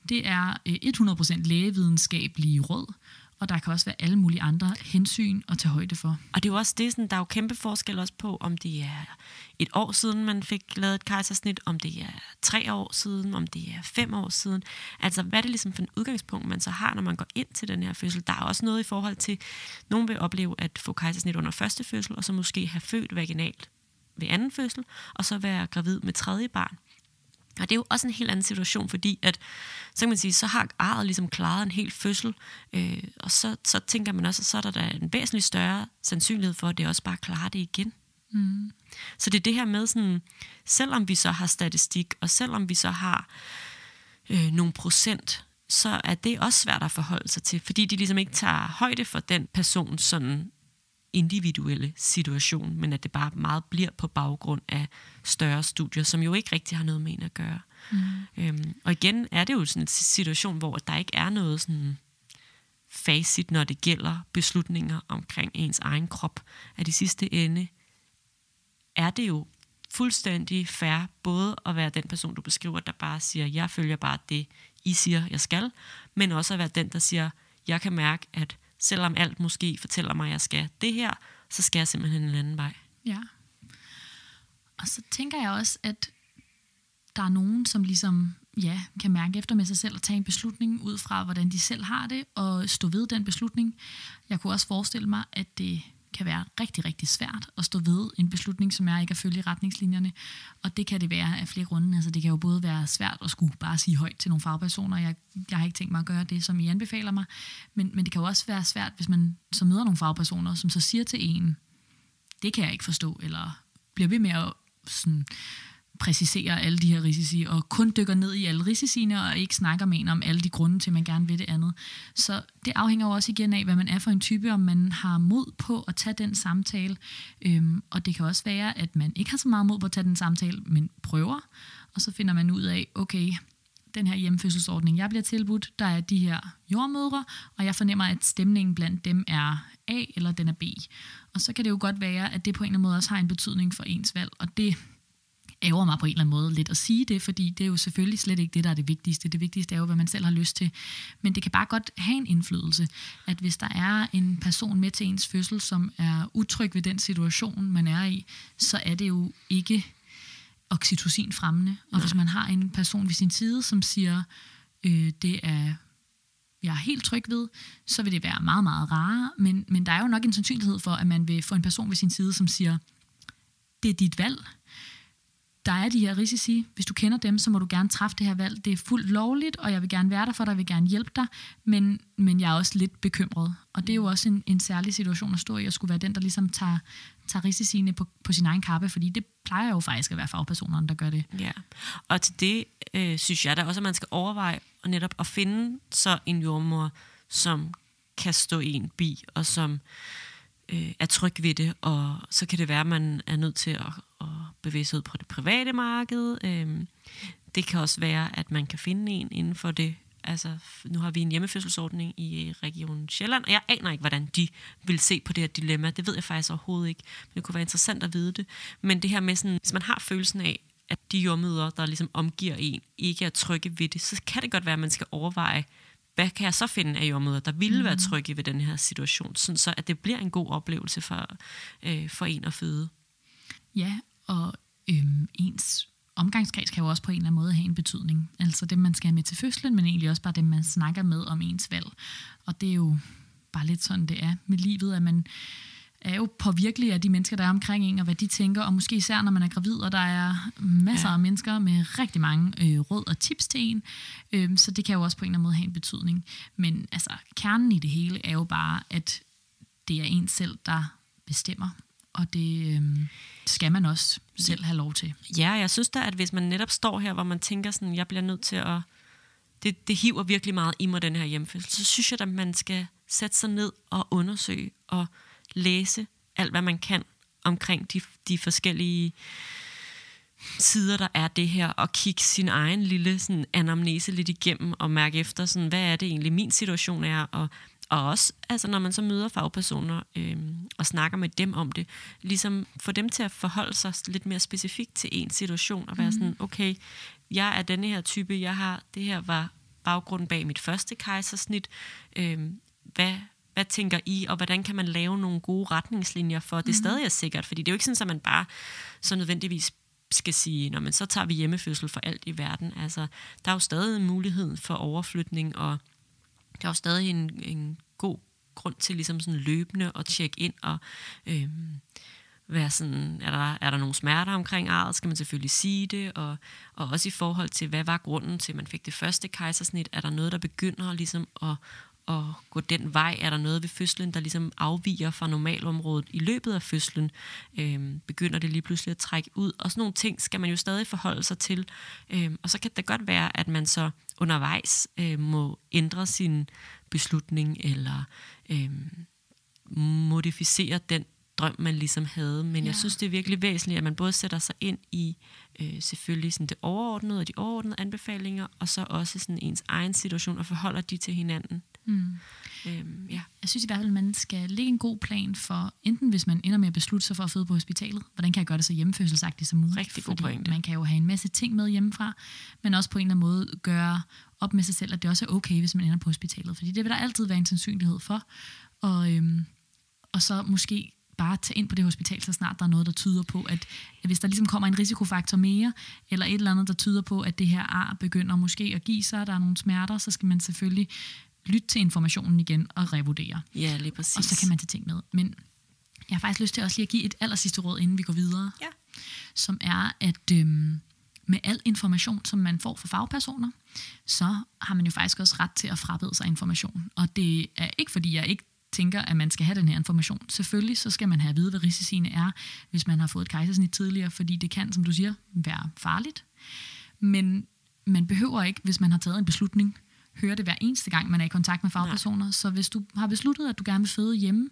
[0.09, 2.93] det er øh, 100% lægevidenskabelige råd,
[3.39, 6.17] og der kan også være alle mulige andre hensyn at tage højde for.
[6.33, 8.57] Og det er jo også det, sådan, der er jo kæmpe forskel også på, om
[8.57, 9.17] det er
[9.59, 13.47] et år siden, man fik lavet et kejsersnit, om det er tre år siden, om
[13.47, 14.63] det er fem år siden.
[14.99, 17.47] Altså, hvad er det ligesom for en udgangspunkt, man så har, når man går ind
[17.53, 18.23] til den her fødsel?
[18.27, 19.39] Der er også noget i forhold til,
[19.89, 23.69] nogen vil opleve at få kejsersnit under første fødsel, og så måske have født vaginalt
[24.17, 24.83] ved anden fødsel,
[25.13, 26.77] og så være gravid med tredje barn.
[27.59, 29.39] Og det er jo også en helt anden situation, fordi at,
[29.95, 32.33] så kan man sige, så har arret ligesom klaret en hel fødsel,
[32.73, 35.87] øh, og så, så tænker man også, at så er der da en væsentlig større
[36.03, 37.93] sandsynlighed for, at det også bare klarer det igen.
[38.31, 38.71] Mm.
[39.17, 40.21] Så det er det her med sådan,
[40.65, 43.29] selvom vi så har statistik, og selvom vi så har
[44.29, 48.17] øh, nogle procent, så er det også svært at forholde sig til, fordi de ligesom
[48.17, 50.51] ikke tager højde for den person sådan
[51.15, 54.87] individuelle situation, men at det bare meget bliver på baggrund af
[55.23, 57.59] større studier, som jo ikke rigtig har noget med en at gøre.
[57.91, 57.97] Mm.
[58.37, 61.97] Øhm, og igen er det jo sådan en situation, hvor der ikke er noget sådan
[62.89, 66.39] facit, når det gælder beslutninger omkring ens egen krop.
[66.77, 67.67] At i sidste ende
[68.95, 69.47] er det jo
[69.91, 74.17] fuldstændig fair både at være den person, du beskriver, der bare siger, jeg følger bare
[74.29, 74.47] det,
[74.83, 75.71] I siger, jeg skal,
[76.15, 77.29] men også at være den, der siger,
[77.67, 81.13] jeg kan mærke, at selvom alt måske fortæller mig, at jeg skal det her,
[81.49, 82.73] så skal jeg simpelthen en anden vej.
[83.05, 83.19] Ja.
[84.77, 86.11] Og så tænker jeg også, at
[87.15, 90.23] der er nogen, som ligesom ja, kan mærke efter med sig selv og tage en
[90.23, 93.75] beslutning ud fra, hvordan de selv har det, og stå ved den beslutning.
[94.29, 95.81] Jeg kunne også forestille mig, at det
[96.15, 99.41] kan være rigtig, rigtig svært at stå ved en beslutning, som er ikke at følge
[99.41, 100.11] retningslinjerne.
[100.63, 101.97] Og det kan det være af flere grunde.
[101.97, 104.97] Altså, det kan jo både være svært at skulle bare sige højt til nogle fagpersoner.
[104.97, 105.15] Jeg,
[105.51, 107.25] jeg har ikke tænkt mig at gøre det, som I anbefaler mig.
[107.73, 110.69] Men, men det kan jo også være svært, hvis man så møder nogle fagpersoner, som
[110.69, 111.57] så siger til en,
[112.41, 113.61] det kan jeg ikke forstå, eller
[113.93, 114.53] bliver ved med at
[114.87, 115.25] sådan,
[115.99, 119.85] præcisere alle de her risici, og kun dykker ned i alle risiciene, og ikke snakker
[119.85, 121.73] med en om alle de grunde til, at man gerne vil det andet.
[122.15, 124.91] Så det afhænger jo også igen af, hvad man er for en type, om man
[124.91, 126.97] har mod på at tage den samtale.
[127.45, 129.91] Øhm, og det kan også være, at man ikke har så meget mod på at
[129.91, 131.39] tage den samtale, men prøver,
[131.95, 133.33] og så finder man ud af, okay,
[133.95, 136.39] den her hjemmefødselsordning, jeg bliver tilbudt, der er de her
[136.71, 137.25] jordmødre,
[137.57, 140.63] og jeg fornemmer, at stemningen blandt dem er A eller den er B.
[141.33, 143.09] Og så kan det jo godt være, at det på en eller anden måde også
[143.09, 144.75] har en betydning for ens valg, og det
[145.65, 147.77] ærger mig på en eller anden måde lidt at sige det, fordi det er jo
[147.77, 149.29] selvfølgelig slet ikke det, der er det vigtigste.
[149.29, 150.71] Det vigtigste er jo, hvad man selv har lyst til.
[151.21, 152.87] Men det kan bare godt have en indflydelse,
[153.27, 156.99] at hvis der er en person med til ens fødsel, som er utryg ved den
[156.99, 158.25] situation, man er i,
[158.57, 159.85] så er det jo ikke
[160.69, 161.77] oxytocin fremmende.
[161.93, 164.23] Og hvis man har en person ved sin side, som siger,
[164.83, 165.73] øh, det er
[166.63, 167.47] jeg er helt tryg ved,
[167.87, 169.31] så vil det være meget, meget rare.
[169.37, 171.89] Men, men der er jo nok en sandsynlighed for, at man vil få en person
[171.89, 172.77] ved sin side, som siger,
[173.83, 174.45] det er dit valg
[175.65, 176.65] der er de her risici.
[176.75, 178.65] Hvis du kender dem, så må du gerne træffe det her valg.
[178.65, 180.87] Det er fuldt lovligt, og jeg vil gerne være der for dig, jeg vil gerne
[180.87, 181.27] hjælpe dig,
[181.63, 183.55] men, men jeg er også lidt bekymret.
[183.73, 185.97] Og det er jo også en, en særlig situation at stå i, at skulle være
[185.97, 186.77] den, der ligesom tager,
[187.27, 190.87] tager risiciene på, på sin egen kappe, fordi det plejer jo faktisk at være fagpersonerne,
[190.87, 191.23] der gør det.
[191.39, 191.51] Ja,
[192.07, 195.27] og til det øh, synes jeg da også, at man skal overveje og netop at
[195.27, 196.91] finde så en jordmor,
[197.29, 197.73] som
[198.17, 199.79] kan stå en bi, og som
[200.69, 203.71] øh, er tryg ved det, og så kan det være, at man er nødt til
[203.71, 204.27] at, at
[204.61, 206.37] bevæge sig ud på det private marked.
[206.43, 206.85] Øh,
[207.55, 209.95] det kan også være, at man kan finde en inden for det.
[210.23, 214.25] Altså, nu har vi en hjemmefødselsordning i øh, Region Sjælland, og jeg aner ikke, hvordan
[214.35, 214.47] de
[214.83, 215.89] vil se på det her dilemma.
[215.89, 218.45] Det ved jeg faktisk overhovedet ikke, men det kunne være interessant at vide det.
[218.81, 220.59] Men det her med sådan, hvis man har følelsen af,
[220.89, 224.51] at de jordmøder, der ligesom omgiver en, ikke er trygge ved det, så kan det
[224.51, 225.65] godt være, at man skal overveje,
[226.15, 229.35] hvad kan jeg så finde af jordmøder, der ville være trygge ved den her situation,
[229.35, 231.27] sådan så at det bliver en god oplevelse for,
[231.83, 232.89] øh, for en at føde.
[233.75, 234.53] Ja, og
[234.89, 238.31] øhm, ens omgangskreds kan jo også på en eller anden måde have en betydning.
[238.39, 241.03] Altså dem, man skal have med til fødslen, men egentlig også bare dem, man snakker
[241.03, 241.87] med om ens valg.
[242.45, 242.97] Og det er jo
[243.51, 245.25] bare lidt sådan, det er med livet, at man
[246.05, 248.73] er jo påvirkelig af de mennesker, der er omkring en, og hvad de tænker, og
[248.73, 251.13] måske især, når man er gravid, og der er masser ja.
[251.13, 253.83] af mennesker med rigtig mange øh, råd og tips til en,
[254.31, 256.25] øh, så det kan jo også på en eller anden måde have en betydning.
[256.55, 259.21] Men altså, kernen i det hele er jo bare, at
[259.87, 260.93] det er en selv, der
[261.25, 261.69] bestemmer,
[262.13, 262.81] og det øh,
[263.45, 265.13] skal man også selv have lov til.
[265.37, 268.07] Ja, jeg synes da, at hvis man netop står her, hvor man tænker sådan, jeg
[268.07, 268.79] bliver nødt til at...
[269.63, 271.71] Det, det hiver virkelig meget i mig, den her hjemfødsel.
[271.71, 275.07] Så synes jeg, at man skal sætte sig ned og undersøge og
[275.55, 277.03] læse alt, hvad man kan
[277.43, 279.13] omkring de, de forskellige
[280.59, 284.91] sider, der er det her, og kigge sin egen lille sådan, anamnese lidt igennem, og
[284.91, 287.47] mærke efter, sådan, hvad er det egentlig, min situation er, og,
[287.89, 290.37] og også, altså, når man så møder fagpersoner øh,
[290.77, 291.87] og snakker med dem om det,
[292.21, 296.09] ligesom få dem til at forholde sig lidt mere specifikt til en situation, og være
[296.09, 296.11] mm.
[296.11, 296.75] sådan, okay,
[297.31, 299.49] jeg er denne her type, jeg har, det her var
[299.83, 301.69] baggrunden bag mit første kejsersnit,
[302.15, 302.39] øh,
[302.83, 303.13] hvad,
[303.55, 306.83] hvad tænker I, og hvordan kan man lave nogle gode retningslinjer for, at det mm.
[306.83, 307.45] stadig er sikkert?
[307.45, 308.45] Fordi det er jo ikke sådan, at man bare
[309.01, 309.73] så nødvendigvis
[310.11, 312.73] skal sige, når man så tager vi hjemmefødsel for alt i verden.
[312.77, 313.07] Altså,
[313.45, 315.77] der er jo stadig en mulighed for overflytning, og
[316.61, 318.17] der er jo stadig en, en god
[318.55, 320.77] grund til ligesom sådan løbende at tjekke ind og
[321.25, 321.81] øhm,
[322.47, 326.13] være sådan, er der, er der nogle smerter omkring arret, skal man selvfølgelig sige det,
[326.13, 326.37] og,
[326.73, 329.89] og også i forhold til, hvad var grunden til, at man fik det første kejsersnit,
[329.91, 331.55] er der noget, der begynder ligesom at,
[332.07, 333.17] at gå den vej?
[333.21, 337.11] Er der noget ved fødslen, der ligesom afviger fra normalområdet i løbet af fødslen?
[337.59, 339.51] Øhm, begynder det lige pludselig at trække ud?
[339.59, 341.67] Og sådan nogle ting skal man jo stadig forholde sig til.
[342.09, 346.49] Øhm, og så kan det godt være, at man så undervejs øh, må ændre sin
[346.89, 348.03] beslutning, eller
[348.49, 348.69] øh,
[350.09, 351.05] modificere den
[351.37, 352.43] drøm, man ligesom havde.
[352.43, 352.65] Men ja.
[352.65, 355.17] jeg synes, det er virkelig væsentligt, at man både sætter sig ind i
[355.59, 359.93] øh, selvfølgelig sådan det overordnede og de overordnede anbefalinger, og så også sådan ens egen
[359.93, 361.63] situation og forholder de til hinanden.
[361.85, 362.13] Mm.
[362.67, 363.21] Øhm, ja.
[363.41, 366.27] Jeg synes i hvert fald, at man skal lægge en god plan for, enten hvis
[366.27, 368.57] man ender med at beslutte sig for at føde på hospitalet, hvordan kan jeg gøre
[368.57, 369.77] det så hjemmefødselsagtigt som muligt?
[369.77, 370.51] Rigtig god pointe.
[370.51, 372.13] man kan jo have en masse ting med hjemmefra,
[372.63, 374.01] men også på en eller anden måde gøre
[374.39, 376.57] op med sig selv, at det også er okay, hvis man ender på hospitalet.
[376.57, 378.27] Fordi det vil der altid være en sandsynlighed for.
[378.81, 379.45] Og, øhm,
[380.11, 382.91] og så måske bare tage ind på det hospital, så snart der er noget, der
[382.91, 383.67] tyder på, at
[384.03, 385.73] hvis der ligesom kommer en risikofaktor mere,
[386.09, 389.03] eller et eller andet, der tyder på, at det her ar begynder måske at give
[389.03, 390.87] sig, der er nogle smerter, så skal man selvfølgelig
[391.45, 393.41] lytte til informationen igen og revurdere.
[393.55, 394.17] Ja, lige præcis.
[394.17, 395.01] Og så kan man tage ting med.
[395.13, 395.35] Men
[396.09, 398.03] jeg har faktisk lyst til også lige at give et aller sidste råd, inden vi
[398.03, 398.51] går videre.
[398.61, 398.67] Ja.
[399.35, 400.81] Som er, at øhm,
[401.27, 403.51] med al information, som man får fra fagpersoner,
[404.05, 406.89] så har man jo faktisk også ret til at frabede sig information.
[406.95, 408.43] Og det er ikke, fordi jeg ikke
[408.75, 410.19] tænker, at man skal have den her information.
[410.29, 412.31] Selvfølgelig så skal man have at vide, hvad risiciene er,
[412.71, 416.25] hvis man har fået et kejsersnit tidligere, fordi det kan, som du siger, være farligt.
[416.99, 417.47] Men
[417.87, 419.77] man behøver ikke, hvis man har taget en beslutning,
[420.21, 422.25] høre det hver eneste gang, man er i kontakt med fagpersoner.
[422.25, 422.31] Nej.
[422.31, 424.49] Så hvis du har besluttet, at du gerne vil føde hjemme,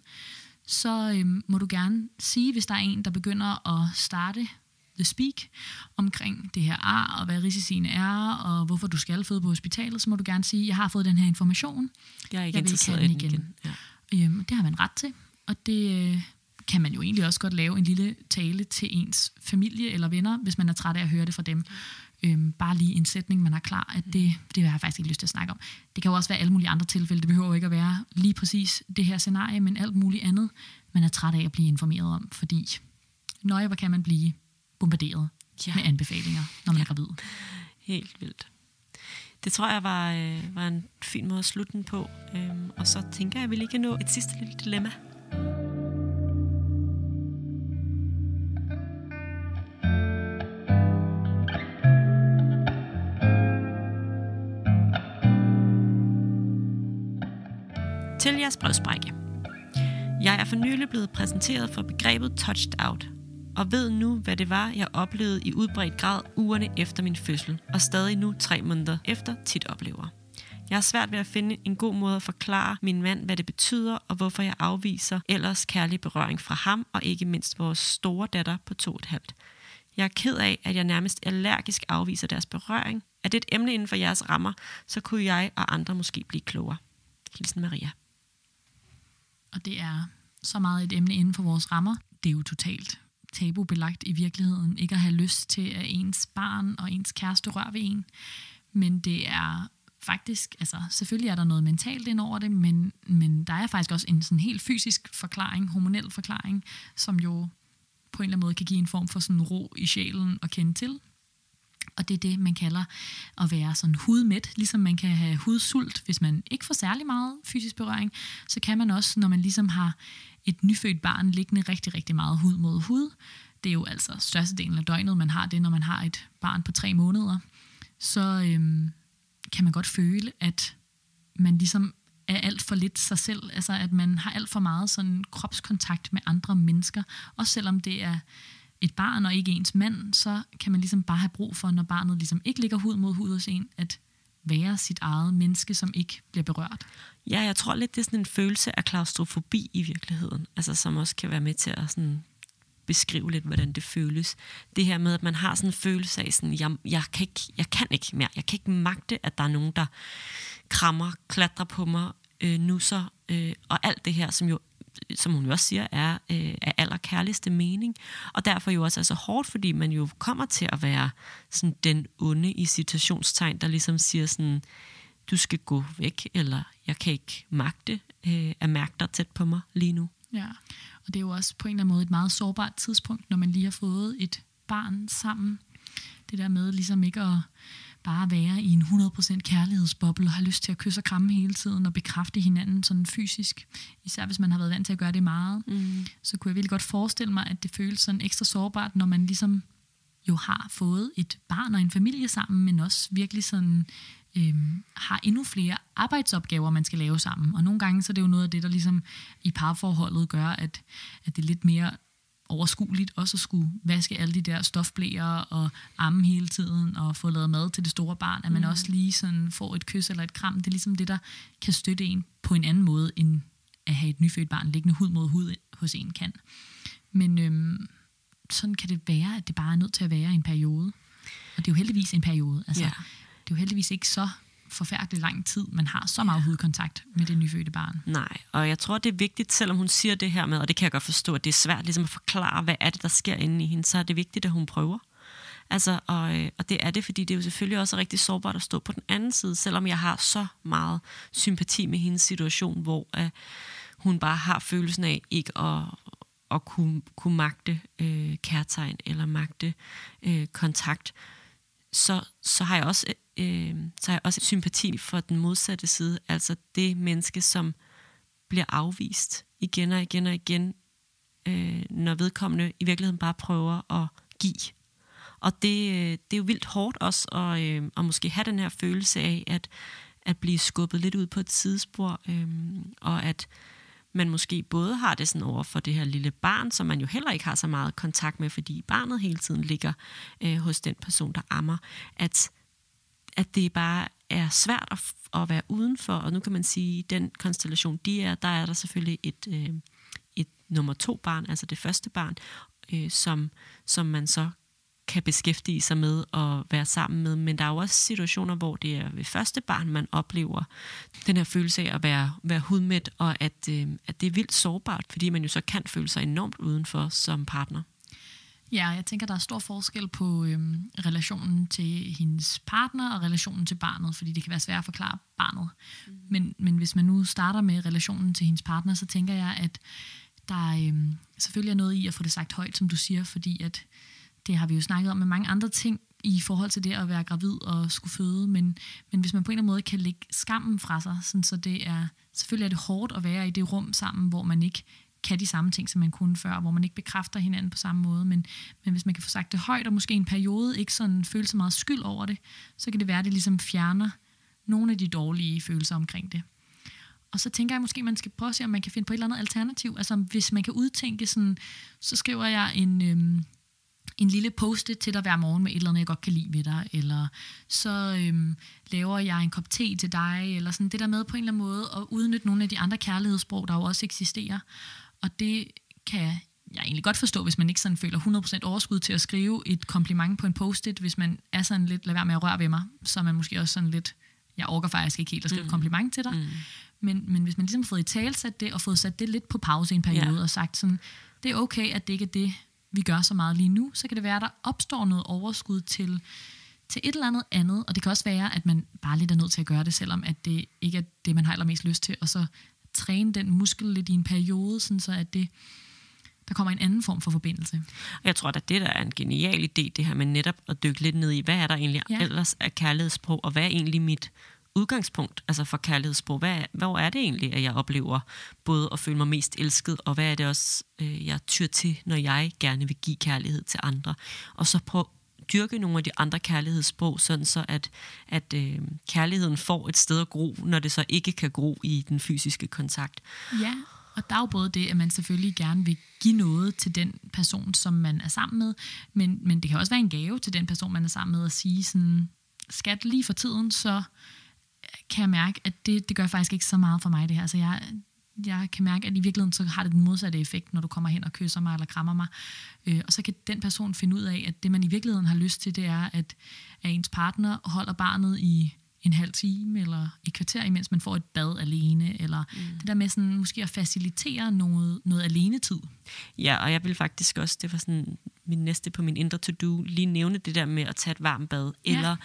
[0.66, 4.46] så øhm, må du gerne sige, hvis der er en, der begynder at starte
[4.98, 5.34] the speak
[5.96, 10.02] omkring det her ar, og hvad risiciene er, og hvorfor du skal føde på hospitalet,
[10.02, 11.90] så må du gerne sige, jeg har fået den her information.
[12.32, 13.30] Jeg er ikke jeg interesseret i den igen.
[13.30, 13.54] igen.
[13.64, 13.72] Ja.
[14.14, 15.12] Øhm, det har man ret til,
[15.46, 16.22] og det øh,
[16.68, 20.38] kan man jo egentlig også godt lave en lille tale til ens familie eller venner,
[20.38, 21.64] hvis man er træt af at høre det fra dem
[22.24, 25.08] øhm, bare lige en sætning, man har klar, at det, det har jeg faktisk ikke
[25.08, 25.60] lyst til at snakke om.
[25.96, 27.20] Det kan jo også være alle mulige andre tilfælde.
[27.20, 30.50] Det behøver ikke at være lige præcis det her scenarie, men alt muligt andet,
[30.92, 32.68] man er træt af at blive informeret om, fordi
[33.42, 34.32] nøje, hvor kan man blive
[34.78, 35.28] bombarderet
[35.66, 35.74] ja.
[35.74, 36.82] med anbefalinger, når man ja.
[36.82, 37.06] er gravid.
[37.78, 38.48] Helt vildt
[39.44, 42.10] det tror jeg var, øh, var en fin måde at slutte den på.
[42.34, 44.90] Øhm, og så tænker jeg, at vi lige kan nå et sidste lille dilemma.
[58.18, 59.12] Til jeres brevsprække.
[60.22, 63.08] Jeg er for nylig blevet præsenteret for begrebet touched out–
[63.56, 67.60] og ved nu, hvad det var, jeg oplevede i udbredt grad ugerne efter min fødsel,
[67.74, 70.08] og stadig nu tre måneder efter tit oplever.
[70.70, 73.46] Jeg har svært ved at finde en god måde at forklare min mand, hvad det
[73.46, 78.28] betyder, og hvorfor jeg afviser ellers kærlig berøring fra ham, og ikke mindst vores store
[78.32, 79.34] datter på to et halvt.
[79.96, 83.02] Jeg er ked af, at jeg nærmest allergisk afviser deres berøring.
[83.24, 84.52] Er det et emne inden for jeres rammer,
[84.86, 86.76] så kunne jeg og andre måske blive klogere.
[87.38, 87.90] Hilsen Maria.
[89.52, 90.04] Og det er
[90.42, 91.96] så meget et emne inden for vores rammer.
[92.22, 93.00] Det er jo totalt
[93.34, 97.70] tabubelagt i virkeligheden ikke at have lyst til, at ens barn og ens kæreste rører
[97.70, 98.04] ved en.
[98.72, 99.68] Men det er
[100.02, 103.92] faktisk, altså selvfølgelig er der noget mentalt ind over det, men, men der er faktisk
[103.92, 106.64] også en sådan helt fysisk forklaring, hormonel forklaring,
[106.96, 107.48] som jo
[108.12, 110.50] på en eller anden måde kan give en form for sådan ro i sjælen og
[110.50, 111.00] kende til.
[111.96, 112.84] Og det er det, man kalder
[113.38, 114.52] at være sådan hudmæt.
[114.56, 118.12] Ligesom man kan have hudsult, hvis man ikke får særlig meget fysisk berøring,
[118.48, 119.96] så kan man også, når man ligesom har
[120.44, 123.10] et nyfødt barn liggende rigtig, rigtig meget hud mod hud.
[123.64, 126.62] Det er jo altså størstedelen af døgnet, man har det, når man har et barn
[126.62, 127.38] på tre måneder.
[127.98, 128.90] Så øhm,
[129.52, 130.76] kan man godt føle, at
[131.38, 131.94] man ligesom
[132.28, 133.50] er alt for lidt sig selv.
[133.52, 137.02] Altså at man har alt for meget sådan kropskontakt med andre mennesker.
[137.36, 138.18] og selvom det er
[138.80, 141.82] et barn og ikke ens mand, så kan man ligesom bare have brug for, når
[141.82, 144.00] barnet ligesom ikke ligger hud mod hud hos en, at
[144.44, 146.86] være sit eget menneske, som ikke bliver berørt.
[147.30, 150.96] Ja, jeg tror lidt, det er sådan en følelse af klaustrofobi i virkeligheden, altså som
[150.96, 152.24] også kan være med til at sådan
[152.86, 154.36] beskrive lidt, hvordan det føles.
[154.76, 157.40] Det her med, at man har sådan en følelse af, sådan, jeg, jeg, kan ikke,
[157.56, 158.28] jeg kan ikke mere.
[158.36, 159.86] Jeg kan ikke magte, at der er nogen, der
[160.68, 164.58] krammer, klatrer på mig, øh, nusser, øh, og alt det her, som jo
[165.14, 167.94] som hun jo også siger, er øh, af allerkærligste mening.
[168.34, 171.10] Og derfor jo også er så hårdt, fordi man jo kommer til at være
[171.50, 174.62] sådan den onde i citationstegn, der ligesom siger sådan,
[175.30, 179.44] du skal gå væk, eller jeg kan ikke magte øh, at mærke dig tæt på
[179.44, 180.08] mig lige nu.
[180.32, 180.48] Ja,
[181.06, 183.36] og det er jo også på en eller anden måde et meget sårbart tidspunkt, når
[183.36, 185.58] man lige har fået et barn sammen.
[186.30, 187.38] Det der med ligesom ikke at
[188.04, 191.54] bare være i en 100% kærlighedsboble og have lyst til at kysse og kramme hele
[191.54, 193.66] tiden og bekræfte hinanden sådan fysisk.
[194.04, 195.62] Især hvis man har været vant til at gøre det meget.
[195.66, 196.06] Mm.
[196.22, 199.26] Så kunne jeg virkelig godt forestille mig, at det føles sådan ekstra sårbart, når man
[199.26, 199.62] ligesom
[200.28, 203.86] jo har fået et barn og en familie sammen, men også virkelig sådan
[204.36, 207.54] øhm, har endnu flere arbejdsopgaver, man skal lave sammen.
[207.54, 209.02] Og nogle gange så er det jo noget af det, der ligesom
[209.42, 210.82] i parforholdet gør, at,
[211.24, 211.90] at det er lidt mere
[212.48, 217.30] overskueligt også at skulle vaske alle de der stofblæer og amme hele tiden og få
[217.30, 218.68] lavet mad til det store barn, at man mm.
[218.68, 220.54] også lige sådan får et kys eller et kram.
[220.54, 221.18] Det er ligesom det, der
[221.62, 223.40] kan støtte en på en anden måde, end
[223.86, 226.32] at have et nyfødt barn liggende hud mod hud hos en kan.
[227.12, 227.86] Men øhm,
[228.50, 230.92] sådan kan det være, at det bare er nødt til at være en periode.
[231.56, 232.64] Og det er jo heldigvis en periode.
[232.66, 232.90] Altså, ja.
[233.44, 234.28] Det er jo heldigvis ikke så
[234.68, 238.02] forfærdelig lang tid, man har så meget hudkontakt med det nyfødte barn.
[238.06, 240.76] Nej, og jeg tror, det er vigtigt, selvom hun siger det her med, og det
[240.76, 243.08] kan jeg godt forstå, at det er svært ligesom at forklare, hvad er det, der
[243.08, 244.98] sker inde i hende, så er det vigtigt, at hun prøver.
[245.70, 248.56] Altså, og, øh, og det er det, fordi det er jo selvfølgelig også rigtig sårbart
[248.56, 251.00] at stå på den anden side, selvom jeg har så meget
[251.32, 253.28] sympati med hendes situation, hvor uh,
[253.98, 255.82] hun bare har følelsen af ikke at,
[256.50, 259.74] at kunne, kunne magte øh, kærtegn eller magte
[260.22, 261.14] øh, kontakt,
[261.94, 266.18] så, så har jeg også øh, så har jeg også sympati for den modsatte side,
[266.28, 267.74] altså det menneske, som
[268.48, 270.74] bliver afvist igen og igen og igen,
[271.48, 274.08] øh, når vedkommende i virkeligheden bare prøver at
[274.40, 274.72] give.
[275.40, 278.58] Og det, øh, det er jo vildt hårdt også at, øh, at måske have den
[278.58, 279.68] her følelse af, at,
[280.22, 282.48] at blive skubbet lidt ud på et sidespor, øh,
[283.00, 283.46] og at
[284.14, 287.06] man måske både har det sådan over for det her lille barn, som man jo
[287.06, 289.92] heller ikke har så meget kontakt med, fordi barnet hele tiden ligger
[290.40, 291.76] øh, hos den person, der ammer,
[292.16, 292.50] at
[293.36, 294.98] at det bare er svært at,
[295.42, 298.66] at være udenfor, og nu kan man sige, at den konstellation, de er, der er
[298.66, 299.70] der selvfølgelig et, øh,
[300.36, 302.36] et nummer to barn, altså det første barn,
[302.92, 303.50] øh, som,
[303.86, 304.50] som man så
[305.06, 307.36] kan beskæftige sig med og være sammen med.
[307.36, 310.62] Men der er jo også situationer, hvor det er ved første barn, man oplever
[311.26, 314.52] den her følelse af at være, være hudmæt, og at, øh, at det er vildt
[314.52, 317.82] sårbart, fordi man jo så kan føle sig enormt udenfor som partner.
[318.72, 323.66] Ja, jeg tænker, der er stor forskel på øhm, relationen til hendes partner og relationen
[323.66, 325.68] til barnet, fordi det kan være svært at forklare barnet.
[326.06, 326.12] Mm.
[326.30, 329.78] Men, men hvis man nu starter med relationen til hendes partner, så tænker jeg, at
[330.48, 333.62] der øhm, selvfølgelig er noget i at få det sagt højt, som du siger, fordi
[333.62, 333.84] at
[334.46, 337.08] det har vi jo snakket om med mange andre ting i forhold til det at
[337.08, 338.78] være gravid og skulle føde, men,
[339.12, 341.56] men hvis man på en eller anden måde kan lægge skammen fra sig, sådan, så
[341.56, 344.84] det er, selvfølgelig er det hårdt at være i det rum sammen, hvor man ikke
[345.24, 348.02] kan de samme ting, som man kunne før, hvor man ikke bekræfter hinanden på samme
[348.02, 348.24] måde.
[348.24, 348.46] Men,
[348.84, 351.46] men hvis man kan få sagt det højt, og måske en periode ikke sådan føle
[351.46, 352.38] så meget skyld over det,
[352.76, 354.10] så kan det være, at det ligesom fjerner
[354.66, 356.42] nogle af de dårlige følelser omkring det.
[357.32, 359.06] og så tænker jeg måske, at man skal prøve at se, om man kan finde
[359.06, 359.94] på et eller andet alternativ.
[359.98, 361.56] Altså hvis man kan udtænke sådan,
[362.00, 363.44] så skriver jeg en, øhm,
[364.18, 366.52] en lille post til dig hver morgen med et eller andet, jeg godt kan lide
[366.52, 367.26] ved dig, eller
[367.68, 368.56] så øhm,
[368.90, 371.52] laver jeg en kop te til dig, eller sådan det der med på en eller
[371.52, 374.58] anden måde at udnytte nogle af de andre kærlighedssprog, der jo også eksisterer.
[375.22, 375.66] Og det
[376.06, 376.32] kan
[376.74, 379.86] jeg egentlig godt forstå, hvis man ikke sådan føler 100% overskud til at skrive et
[379.86, 382.68] kompliment på en post-it, hvis man er sådan lidt, lad være med at røre ved
[382.68, 384.14] mig, så er man måske også sådan lidt,
[384.56, 385.66] jeg orker faktisk ikke helt at skrive mm.
[385.66, 386.32] et kompliment til dig.
[386.32, 386.46] Mm.
[387.00, 389.48] Men, men hvis man ligesom har fået i talsat det, og fået sat det lidt
[389.48, 390.42] på pause i en periode, ja.
[390.42, 391.00] og sagt sådan,
[391.42, 392.54] det er okay, at det ikke er det,
[392.96, 395.80] vi gør så meget lige nu, så kan det være, at der opstår noget overskud
[395.80, 396.20] til,
[396.88, 399.34] til et eller andet andet, og det kan også være, at man bare lidt er
[399.34, 402.02] nødt til at gøre det, selvom at det ikke er det, man har allermest lyst
[402.02, 402.46] til, og så
[402.94, 405.48] træne den muskel lidt i en periode, sådan så at det,
[406.48, 407.82] der kommer en anden form for forbindelse.
[408.24, 411.00] Jeg tror, at det der er en genial idé, det her med netop at dykke
[411.00, 412.20] lidt ned i, hvad er der egentlig ja.
[412.20, 414.30] ellers af kærlighedssprog, og hvad er egentlig mit
[414.74, 416.38] udgangspunkt altså for kærlighedssprog?
[416.38, 418.20] Hvad, hvor er det egentlig, at jeg oplever
[418.64, 422.00] både at føle mig mest elsket, og hvad er det også, øh, jeg tyr til,
[422.04, 424.14] når jeg gerne vil give kærlighed til andre?
[424.54, 425.08] Og så prøv
[425.52, 427.90] dyrke nogle af de andre kærlighedssprog, sådan så at,
[428.28, 432.04] at øh, kærligheden får et sted at gro, når det så ikke kan gro i
[432.08, 433.20] den fysiske kontakt.
[433.60, 433.74] Ja,
[434.16, 437.14] og der er jo både det, at man selvfølgelig gerne vil give noget til den
[437.32, 438.74] person, som man er sammen med,
[439.14, 441.46] men, men det kan også være en gave til den person, man er sammen med,
[441.46, 442.28] at sige sådan,
[442.70, 444.02] skat lige for tiden, så
[445.10, 447.42] kan jeg mærke, at det, det gør faktisk ikke så meget for mig det her.
[447.42, 447.82] Altså jeg,
[448.46, 451.10] jeg kan mærke, at i virkeligheden så har det den modsatte effekt, når du kommer
[451.10, 452.26] hen og kysser mig eller krammer mig.
[452.86, 455.36] Øh, og så kan den person finde ud af, at det man i virkeligheden har
[455.36, 456.34] lyst til, det er, at,
[456.82, 461.16] at ens partner holder barnet i en halv time eller et kvarter, imens man får
[461.16, 462.78] et bad alene, eller mm.
[462.78, 465.78] det der med sådan, måske at facilitere noget, noget alene-tid.
[466.38, 469.82] Ja, og jeg vil faktisk også, det var sådan min næste på min indre to-do,
[469.82, 471.96] lige nævne det der med at tage et varmt bad, ja.
[471.96, 472.16] eller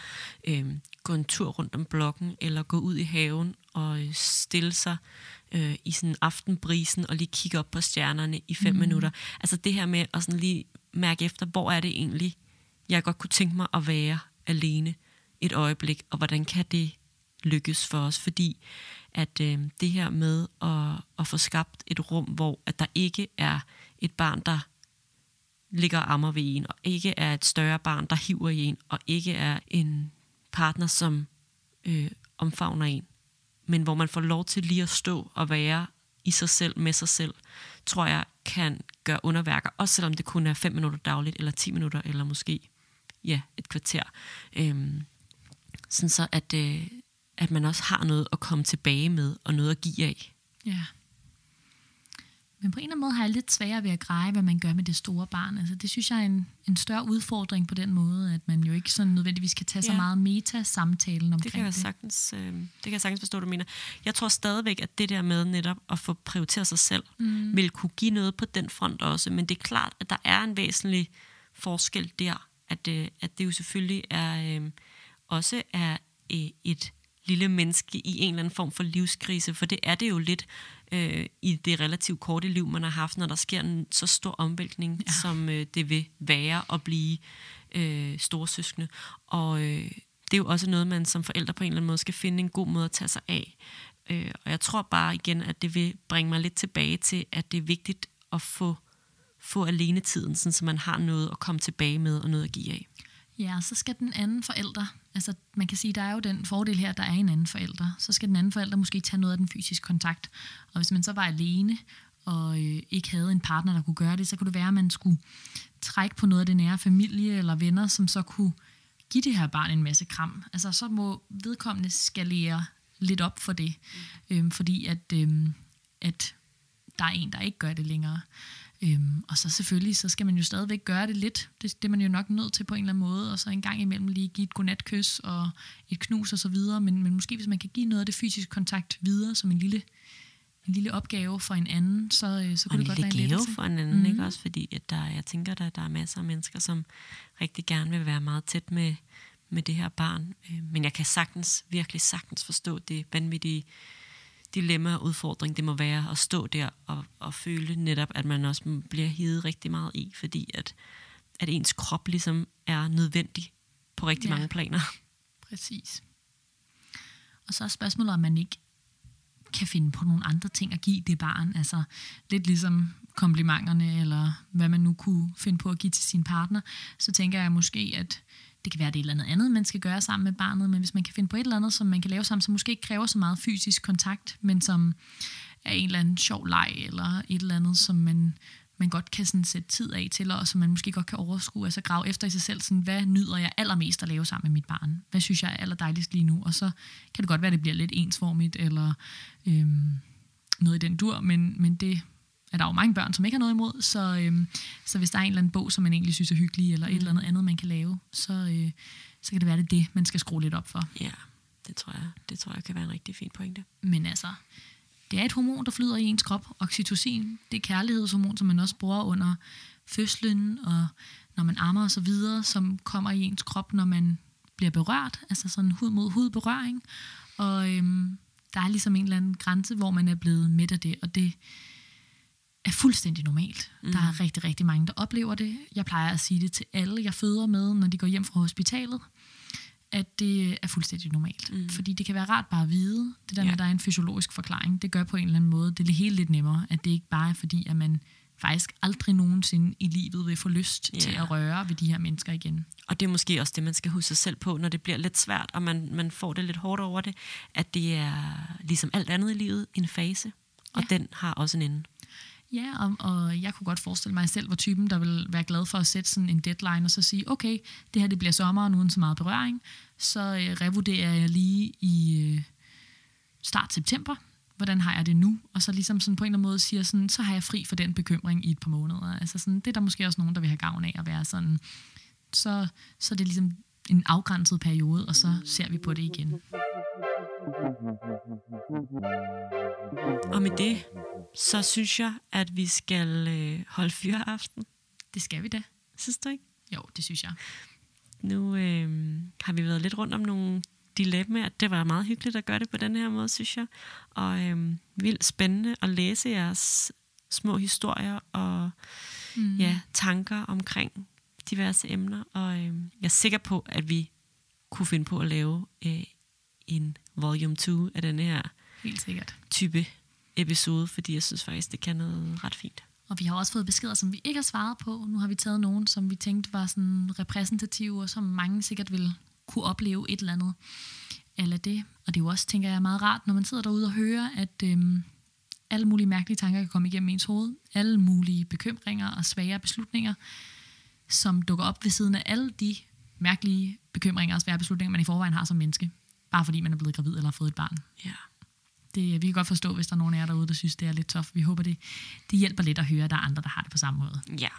[0.48, 0.66] øh,
[1.04, 4.98] gå en tur rundt om blokken, eller gå ud i haven og stille sig
[5.52, 8.80] øh, i sådan aftenbrisen og lige kigge op på stjernerne i fem mm.
[8.80, 9.10] minutter.
[9.40, 12.36] Altså det her med at sådan lige mærke efter, hvor er det egentlig,
[12.90, 14.96] jeg godt kunne tænke mig at være alene
[15.42, 16.92] et øjeblik, og hvordan kan det
[17.44, 18.20] lykkes for os?
[18.20, 18.58] Fordi
[19.14, 23.28] at øh, det her med at, at få skabt et rum, hvor at der ikke
[23.38, 23.60] er
[24.00, 24.60] et barn, der
[25.70, 28.78] ligger og ammer ved en, og ikke er et større barn, der hiver i en,
[28.90, 30.12] og ikke er en
[30.52, 31.28] partner, som
[31.86, 33.08] øh, omfavner en,
[33.66, 35.88] men hvor man får lov til lige at stå og være
[36.24, 37.34] i sig selv, med sig selv,
[37.86, 41.72] tror jeg kan gøre underværker, også selvom det kun er 5 minutter dagligt, eller 10
[41.72, 42.70] minutter, eller måske
[43.24, 44.04] ja, et kvarter.
[44.58, 45.06] Øhm,
[45.90, 46.88] sådan så, at, øh,
[47.38, 50.36] at man også har noget at komme tilbage med, og noget at give af.
[50.66, 50.86] Ja.
[52.62, 54.60] Men på en eller anden måde har jeg lidt sværere ved at greje, hvad man
[54.60, 55.58] gør med det store barn.
[55.58, 58.74] Altså, det synes jeg er en, en større udfordring på den måde, at man jo
[58.74, 59.92] ikke sådan nødvendigvis kan tage ja.
[59.92, 61.52] så meget meta-samtalen omkring det.
[61.52, 61.82] Kan jeg det.
[61.82, 63.66] Sagtens, øh, det kan jeg sagtens forstå, du mener.
[64.06, 67.56] Jeg tror stadigvæk, at det der med netop at få prioriteret sig selv, mm.
[67.56, 69.30] vil kunne give noget på den front også.
[69.30, 71.10] Men det er klart, at der er en væsentlig
[71.54, 72.48] forskel der.
[72.70, 74.70] At, øh, at det jo selvfølgelig er øh,
[75.30, 75.98] også er
[76.34, 76.94] øh, et
[77.26, 80.46] lille menneske i en eller anden form for livskrise, for det er det jo lidt
[80.92, 84.32] øh, i det relativt korte liv, man har haft, når der sker en så stor
[84.32, 85.12] omvæltning, ja.
[85.22, 87.18] som øh, det vil være at blive
[87.76, 88.88] øh, storsøskende.
[89.28, 89.92] Og øh,
[90.32, 92.40] det er jo også noget, man som forældre på en eller anden måde skal finde
[92.40, 93.58] en god måde at tage sig af.
[94.10, 97.52] Øh, og jeg tror bare igen, at det vil bringe mig lidt tilbage til, at
[97.52, 98.76] det er vigtigt at få,
[99.40, 102.72] få alene tiden, så man har noget at komme tilbage med og noget at give
[102.72, 102.88] af.
[103.40, 104.86] Ja, så skal den anden forælder,
[105.16, 107.96] altså man kan sige, der er jo den fordel her, der er en anden forælder,
[108.00, 110.30] så skal den anden forælder måske tage noget af den fysiske kontakt.
[110.74, 111.78] Og hvis man så var alene,
[112.26, 114.74] og øh, ikke havde en partner, der kunne gøre det, så kunne det være, at
[114.74, 115.18] man skulle
[115.82, 118.52] trække på noget af det nære familie eller venner, som så kunne
[119.10, 120.44] give det her barn en masse kram.
[120.54, 122.66] Altså så må vedkommende skalere
[123.00, 123.74] lidt op for det,
[124.30, 125.54] øhm, fordi at, øhm,
[126.02, 126.36] at
[127.00, 128.22] der er en, der ikke gør det længere.
[128.84, 131.50] Øhm, og så selvfølgelig, så skal man jo stadigvæk gøre det lidt.
[131.62, 133.32] Det, det er man jo nok nødt til på en eller anden måde.
[133.32, 135.50] Og så en gang imellem lige give et godnatkys og
[135.90, 136.82] et knus og så videre.
[136.82, 139.60] Men, men måske hvis man kan give noget af det fysiske kontakt videre som en
[139.60, 139.82] lille,
[140.68, 143.36] en lille opgave for en anden, så, øh, så kunne det godt være en lille
[143.36, 144.06] gave for en anden, mm.
[144.06, 144.40] ikke også?
[144.40, 146.86] Fordi at der, jeg tænker, at der er masser af mennesker, som
[147.42, 148.96] rigtig gerne vil være meget tæt med,
[149.50, 150.34] med det her barn.
[150.52, 153.66] Øh, men jeg kan sagtens, virkelig sagtens forstå det vanvittige
[154.56, 158.46] dilemma og udfordring det må være at stå der og, og føle netop, at man
[158.46, 160.76] også bliver hivet rigtig meget i, fordi at,
[161.40, 163.52] at ens krop ligesom er nødvendig
[163.96, 164.34] på rigtig ja.
[164.34, 164.80] mange planer.
[165.50, 166.04] Præcis.
[167.48, 168.58] Og så er spørgsmålet, om man ikke
[169.54, 171.54] kan finde på nogle andre ting at give det barn.
[171.56, 171.84] Altså
[172.30, 176.62] lidt ligesom komplimenterne, eller hvad man nu kunne finde på at give til sin partner.
[176.98, 178.24] Så tænker jeg måske, at
[178.66, 180.70] det kan være, det er et eller andet andet, man skal gøre sammen med barnet,
[180.70, 182.52] men hvis man kan finde på et eller andet, som man kan lave sammen, som
[182.52, 184.94] måske ikke kræver så meget fysisk kontakt, men som
[185.66, 188.38] er en eller anden sjov leg, eller et eller andet, som man,
[188.78, 191.68] man godt kan sådan sætte tid af til, og som man måske godt kan overskue,
[191.68, 194.54] altså grave efter i sig selv, sådan, hvad nyder jeg allermest at lave sammen med
[194.54, 195.04] mit barn?
[195.12, 196.44] Hvad synes jeg er allerdejligst lige nu?
[196.46, 196.72] Og så
[197.14, 198.94] kan det godt være, at det bliver lidt ensformigt, eller
[199.48, 199.90] øhm,
[200.60, 202.02] noget i den dur, men, men det
[202.52, 204.48] er der jo mange børn, som ikke har noget imod, så, øhm,
[204.86, 206.88] så hvis der er en eller anden bog, som man egentlig synes er hyggelig, eller
[206.88, 206.94] mm.
[206.94, 208.72] et eller andet andet, man kan lave, så, øh,
[209.22, 210.88] så kan det være, det det, man skal skrue lidt op for.
[211.02, 211.12] Ja,
[211.68, 213.64] det tror jeg, det tror jeg kan være en rigtig fin pointe.
[213.82, 214.28] Men altså,
[215.12, 216.48] det er et hormon, der flyder i ens krop.
[216.60, 219.36] Oxytocin, det er kærlighedshormon, som man også bruger under
[219.86, 220.88] fødslen, og
[221.36, 224.18] når man ammer og så videre, som kommer i ens krop, når man
[224.56, 226.84] bliver berørt, altså sådan hud mod hud berøring.
[227.38, 228.18] Og øhm,
[228.54, 231.16] der er ligesom en eller anden grænse, hvor man er blevet midt af det, og
[231.16, 231.34] det
[232.66, 233.72] er fuldstændig normalt.
[233.84, 233.92] Mm.
[233.92, 235.58] Der er rigtig, rigtig mange, der oplever det.
[235.76, 238.40] Jeg plejer at sige det til alle, jeg føder med, når de går hjem fra
[238.40, 239.02] hospitalet
[239.92, 241.54] at det er fuldstændig normalt.
[241.54, 241.70] Mm.
[241.70, 243.46] Fordi det kan være rart bare at vide, det der ja.
[243.46, 245.90] med, at der er en fysiologisk forklaring, det gør på en eller anden måde, det
[245.90, 248.02] er helt lidt nemmere, at det ikke bare er fordi, at man
[248.38, 251.02] faktisk aldrig nogensinde i livet vil få lyst yeah.
[251.02, 252.66] til at røre ved de her mennesker igen.
[252.88, 254.98] Og det er måske også det, man skal huske sig selv på, når det bliver
[254.98, 257.16] lidt svært, og man, man får det lidt hårdt over det,
[257.56, 260.32] at det er ligesom alt andet i livet en fase,
[260.74, 260.98] og ja.
[260.98, 261.84] den har også en ende.
[262.52, 265.66] Ja, og, og jeg kunne godt forestille mig selv, hvor typen, der vil være glad
[265.66, 267.58] for at sætte sådan en deadline, og så sige, okay,
[267.94, 269.62] det her det bliver sommer, uden så meget berøring,
[269.98, 272.44] så øh, revurderer jeg lige i øh,
[273.42, 274.16] start september,
[274.58, 275.40] hvordan har jeg det nu?
[275.54, 277.66] Og så ligesom sådan på en eller anden måde siger sådan, så har jeg fri
[277.66, 279.18] for den bekymring i et par måneder.
[279.22, 281.26] Altså sådan, det er der måske også nogen, der vil have gavn af at være
[281.26, 281.60] sådan,
[282.34, 282.68] så,
[283.00, 283.52] så det er ligesom
[283.90, 286.42] en afgrænset periode, og så ser vi på det igen.
[290.34, 290.86] Og med det,
[291.36, 294.64] så synes jeg, at vi skal øh, holde fyreaften.
[295.14, 295.62] Det skal vi da.
[295.98, 296.44] Synes du ikke?
[296.76, 297.32] Jo, det synes jeg.
[298.22, 300.62] Nu øh, har vi været lidt rundt om nogle
[300.98, 301.50] dilemmaer.
[301.50, 303.66] Det var meget hyggeligt at gøre det på den her måde, synes jeg.
[304.10, 306.92] Og øh, vildt spændende at læse jeres
[307.32, 308.70] små historier og
[309.36, 309.56] mm.
[309.56, 311.08] ja, tanker omkring
[311.50, 312.24] diverse emner.
[312.34, 314.12] Og øh, jeg er sikker på, at vi
[314.70, 316.04] kunne finde på at lave øh,
[316.68, 318.42] en volume 2 af den her
[318.84, 319.36] Helt sikkert.
[319.50, 319.86] type
[320.36, 322.84] episode, fordi jeg synes faktisk, det kan noget ret fint.
[323.10, 325.06] Og vi har også fået beskeder, som vi ikke har svaret på.
[325.08, 328.92] Nu har vi taget nogen, som vi tænkte var sådan repræsentative, og som mange sikkert
[328.92, 329.14] vil
[329.48, 330.54] kunne opleve et eller andet
[331.38, 331.84] eller det.
[332.08, 334.30] Og det er jo også, tænker jeg, meget rart, når man sidder derude og hører,
[334.38, 335.04] at øhm,
[335.70, 337.56] alle mulige mærkelige tanker kan komme igennem ens hoved.
[337.74, 340.14] Alle mulige bekymringer og svære beslutninger,
[341.10, 342.76] som dukker op ved siden af alle de
[343.20, 345.92] mærkelige bekymringer og svære beslutninger, man i forvejen har som menneske.
[346.32, 347.78] Bare fordi man er blevet gravid eller har fået et barn.
[348.06, 348.12] Ja.
[348.96, 350.88] Det, vi kan godt forstå, hvis der er nogen af jer derude, der synes, det
[350.88, 351.32] er lidt tof.
[351.34, 351.78] Vi håber, det,
[352.32, 354.22] det hjælper lidt at høre, at der er andre, der har det på samme måde.
[354.40, 354.50] Ja.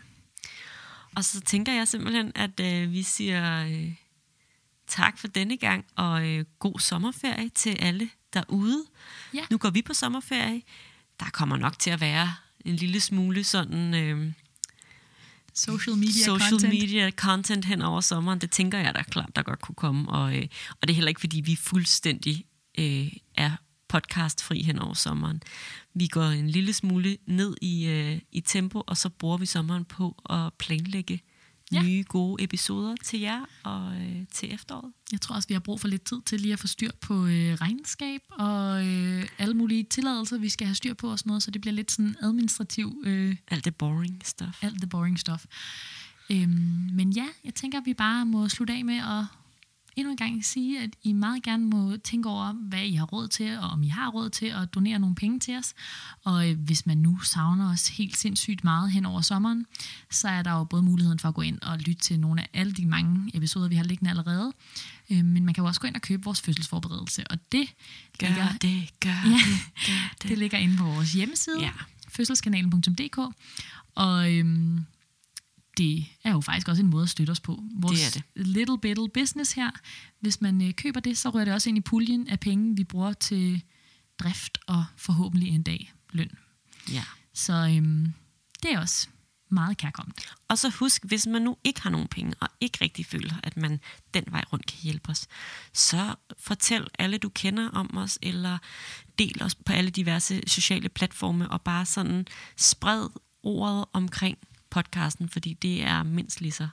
[1.15, 3.95] Og så tænker jeg simpelthen, at øh, vi siger øh,
[4.87, 8.85] tak for denne gang, og øh, god sommerferie til alle derude.
[9.35, 9.45] Ja.
[9.51, 10.63] Nu går vi på sommerferie.
[11.21, 12.35] Der kommer nok til at være
[12.65, 13.95] en lille smule sådan...
[13.95, 14.33] Øh,
[15.55, 16.75] social media social content.
[16.75, 18.39] media content hen over sommeren.
[18.39, 20.11] Det tænker jeg da klart, der godt kunne komme.
[20.11, 22.45] Og, øh, og det er heller ikke, fordi vi fuldstændig
[22.79, 23.51] øh, er
[23.89, 25.43] podcastfri hen over sommeren.
[25.95, 29.85] Vi går en lille smule ned i, øh, i tempo, og så bruger vi sommeren
[29.85, 31.21] på at planlægge
[31.73, 31.83] Ja.
[31.83, 34.93] nye gode episoder til jer og øh, til efteråret.
[35.13, 37.27] Jeg tror også, vi har brug for lidt tid til lige at få styr på
[37.27, 41.43] øh, regnskab og øh, alle mulige tilladelser, vi skal have styr på og sådan noget,
[41.43, 44.63] så det bliver lidt sådan administrativ, øh, Alt det boring stuff.
[44.63, 45.45] alt det boring stuff.
[46.31, 46.49] Øhm,
[46.93, 49.25] men ja, jeg tænker, at vi bare må slutte af med at
[49.97, 53.29] endnu en gang sige, at I meget gerne må tænke over, hvad I har råd
[53.29, 55.75] til, og om I har råd til at donere nogle penge til os.
[56.25, 59.67] Og øh, hvis man nu savner os helt sindssygt meget hen over sommeren,
[60.11, 62.49] så er der jo både muligheden for at gå ind og lytte til nogle af
[62.55, 64.53] alle de mange episoder, vi har liggende allerede.
[65.11, 67.67] Øh, men man kan jo også gå ind og købe vores fødselsforberedelse, og det
[68.19, 69.15] Gør ligger, det, gør Ja.
[69.25, 70.29] det, gør det.
[70.31, 71.71] det ligger inde på vores hjemmeside, Ja.
[72.09, 73.19] fødselskanalen.dk.
[73.95, 74.87] Og øhm,
[75.81, 77.63] det er jo faktisk også en måde at støtte os på.
[77.75, 79.71] Vores Det little bittle business her.
[80.21, 82.85] Hvis man øh, køber det, så rører det også ind i puljen af penge, vi
[82.85, 83.63] bruger til
[84.19, 86.31] drift og forhåbentlig en dag løn.
[86.93, 87.05] Ja.
[87.35, 88.13] Så øhm,
[88.63, 89.09] det er også
[89.51, 90.15] meget kærkommet.
[90.49, 93.57] Og så husk, hvis man nu ikke har nogen penge, og ikke rigtig føler, at
[93.57, 93.81] man
[94.15, 95.27] den vej rundt kan hjælpe os,
[95.73, 98.59] så fortæl alle, du kender om os, eller
[99.19, 102.27] del os på alle diverse sociale platforme, og bare sådan
[102.57, 103.09] spred
[103.43, 104.39] ordet omkring
[104.71, 106.69] podcasten, fordi det er mindst lige så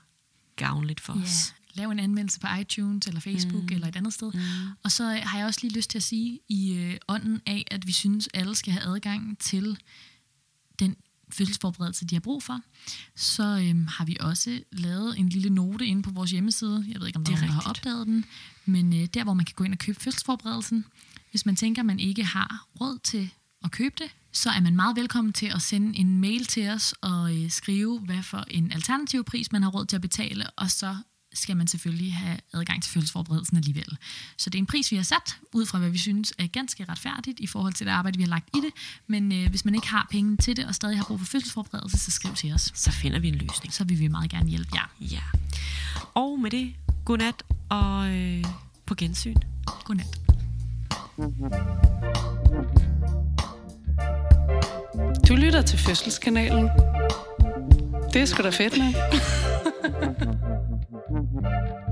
[0.55, 1.53] gavnligt for os.
[1.73, 3.73] Lav en anmeldelse på iTunes eller Facebook mm.
[3.75, 4.31] eller et andet sted.
[4.33, 4.39] Mm.
[4.83, 7.65] Og så øh, har jeg også lige lyst til at sige i øh, ånden af,
[7.71, 9.77] at vi synes, alle skal have adgang til
[10.79, 10.95] den
[11.31, 12.61] fødselsforberedelse, de har brug for,
[13.15, 16.85] så øhm, har vi også lavet en lille note inde på vores hjemmeside.
[16.87, 18.25] Jeg ved ikke, om der er er har opdaget den,
[18.65, 20.85] men øh, der, hvor man kan gå ind og købe fødselsforberedelsen.
[21.29, 23.29] Hvis man tænker, man ikke har råd til
[23.63, 26.93] at købe det, så er man meget velkommen til at sende en mail til os
[27.01, 30.71] og øh, skrive, hvad for en alternativ pris, man har råd til at betale, og
[30.71, 30.95] så
[31.33, 33.97] skal man selvfølgelig have adgang til fødselsforberedelsen alligevel.
[34.37, 36.85] Så det er en pris, vi har sat, ud fra hvad vi synes er ganske
[36.89, 38.71] retfærdigt i forhold til det arbejde, vi har lagt i det.
[39.07, 41.97] Men øh, hvis man ikke har penge til det, og stadig har brug for fødselsforberedelse,
[41.97, 42.71] så skriv til os.
[42.75, 43.73] Så finder vi en løsning.
[43.73, 44.91] Så vil vi meget gerne hjælpe jer.
[45.01, 45.21] Ja.
[46.13, 46.73] Og med det,
[47.05, 48.43] godnat og øh,
[48.85, 49.35] på gensyn.
[49.83, 50.19] Godnat.
[55.27, 56.69] Du lytter til Fødselskanalen.
[58.13, 58.95] Det er sgu da fedt, mand.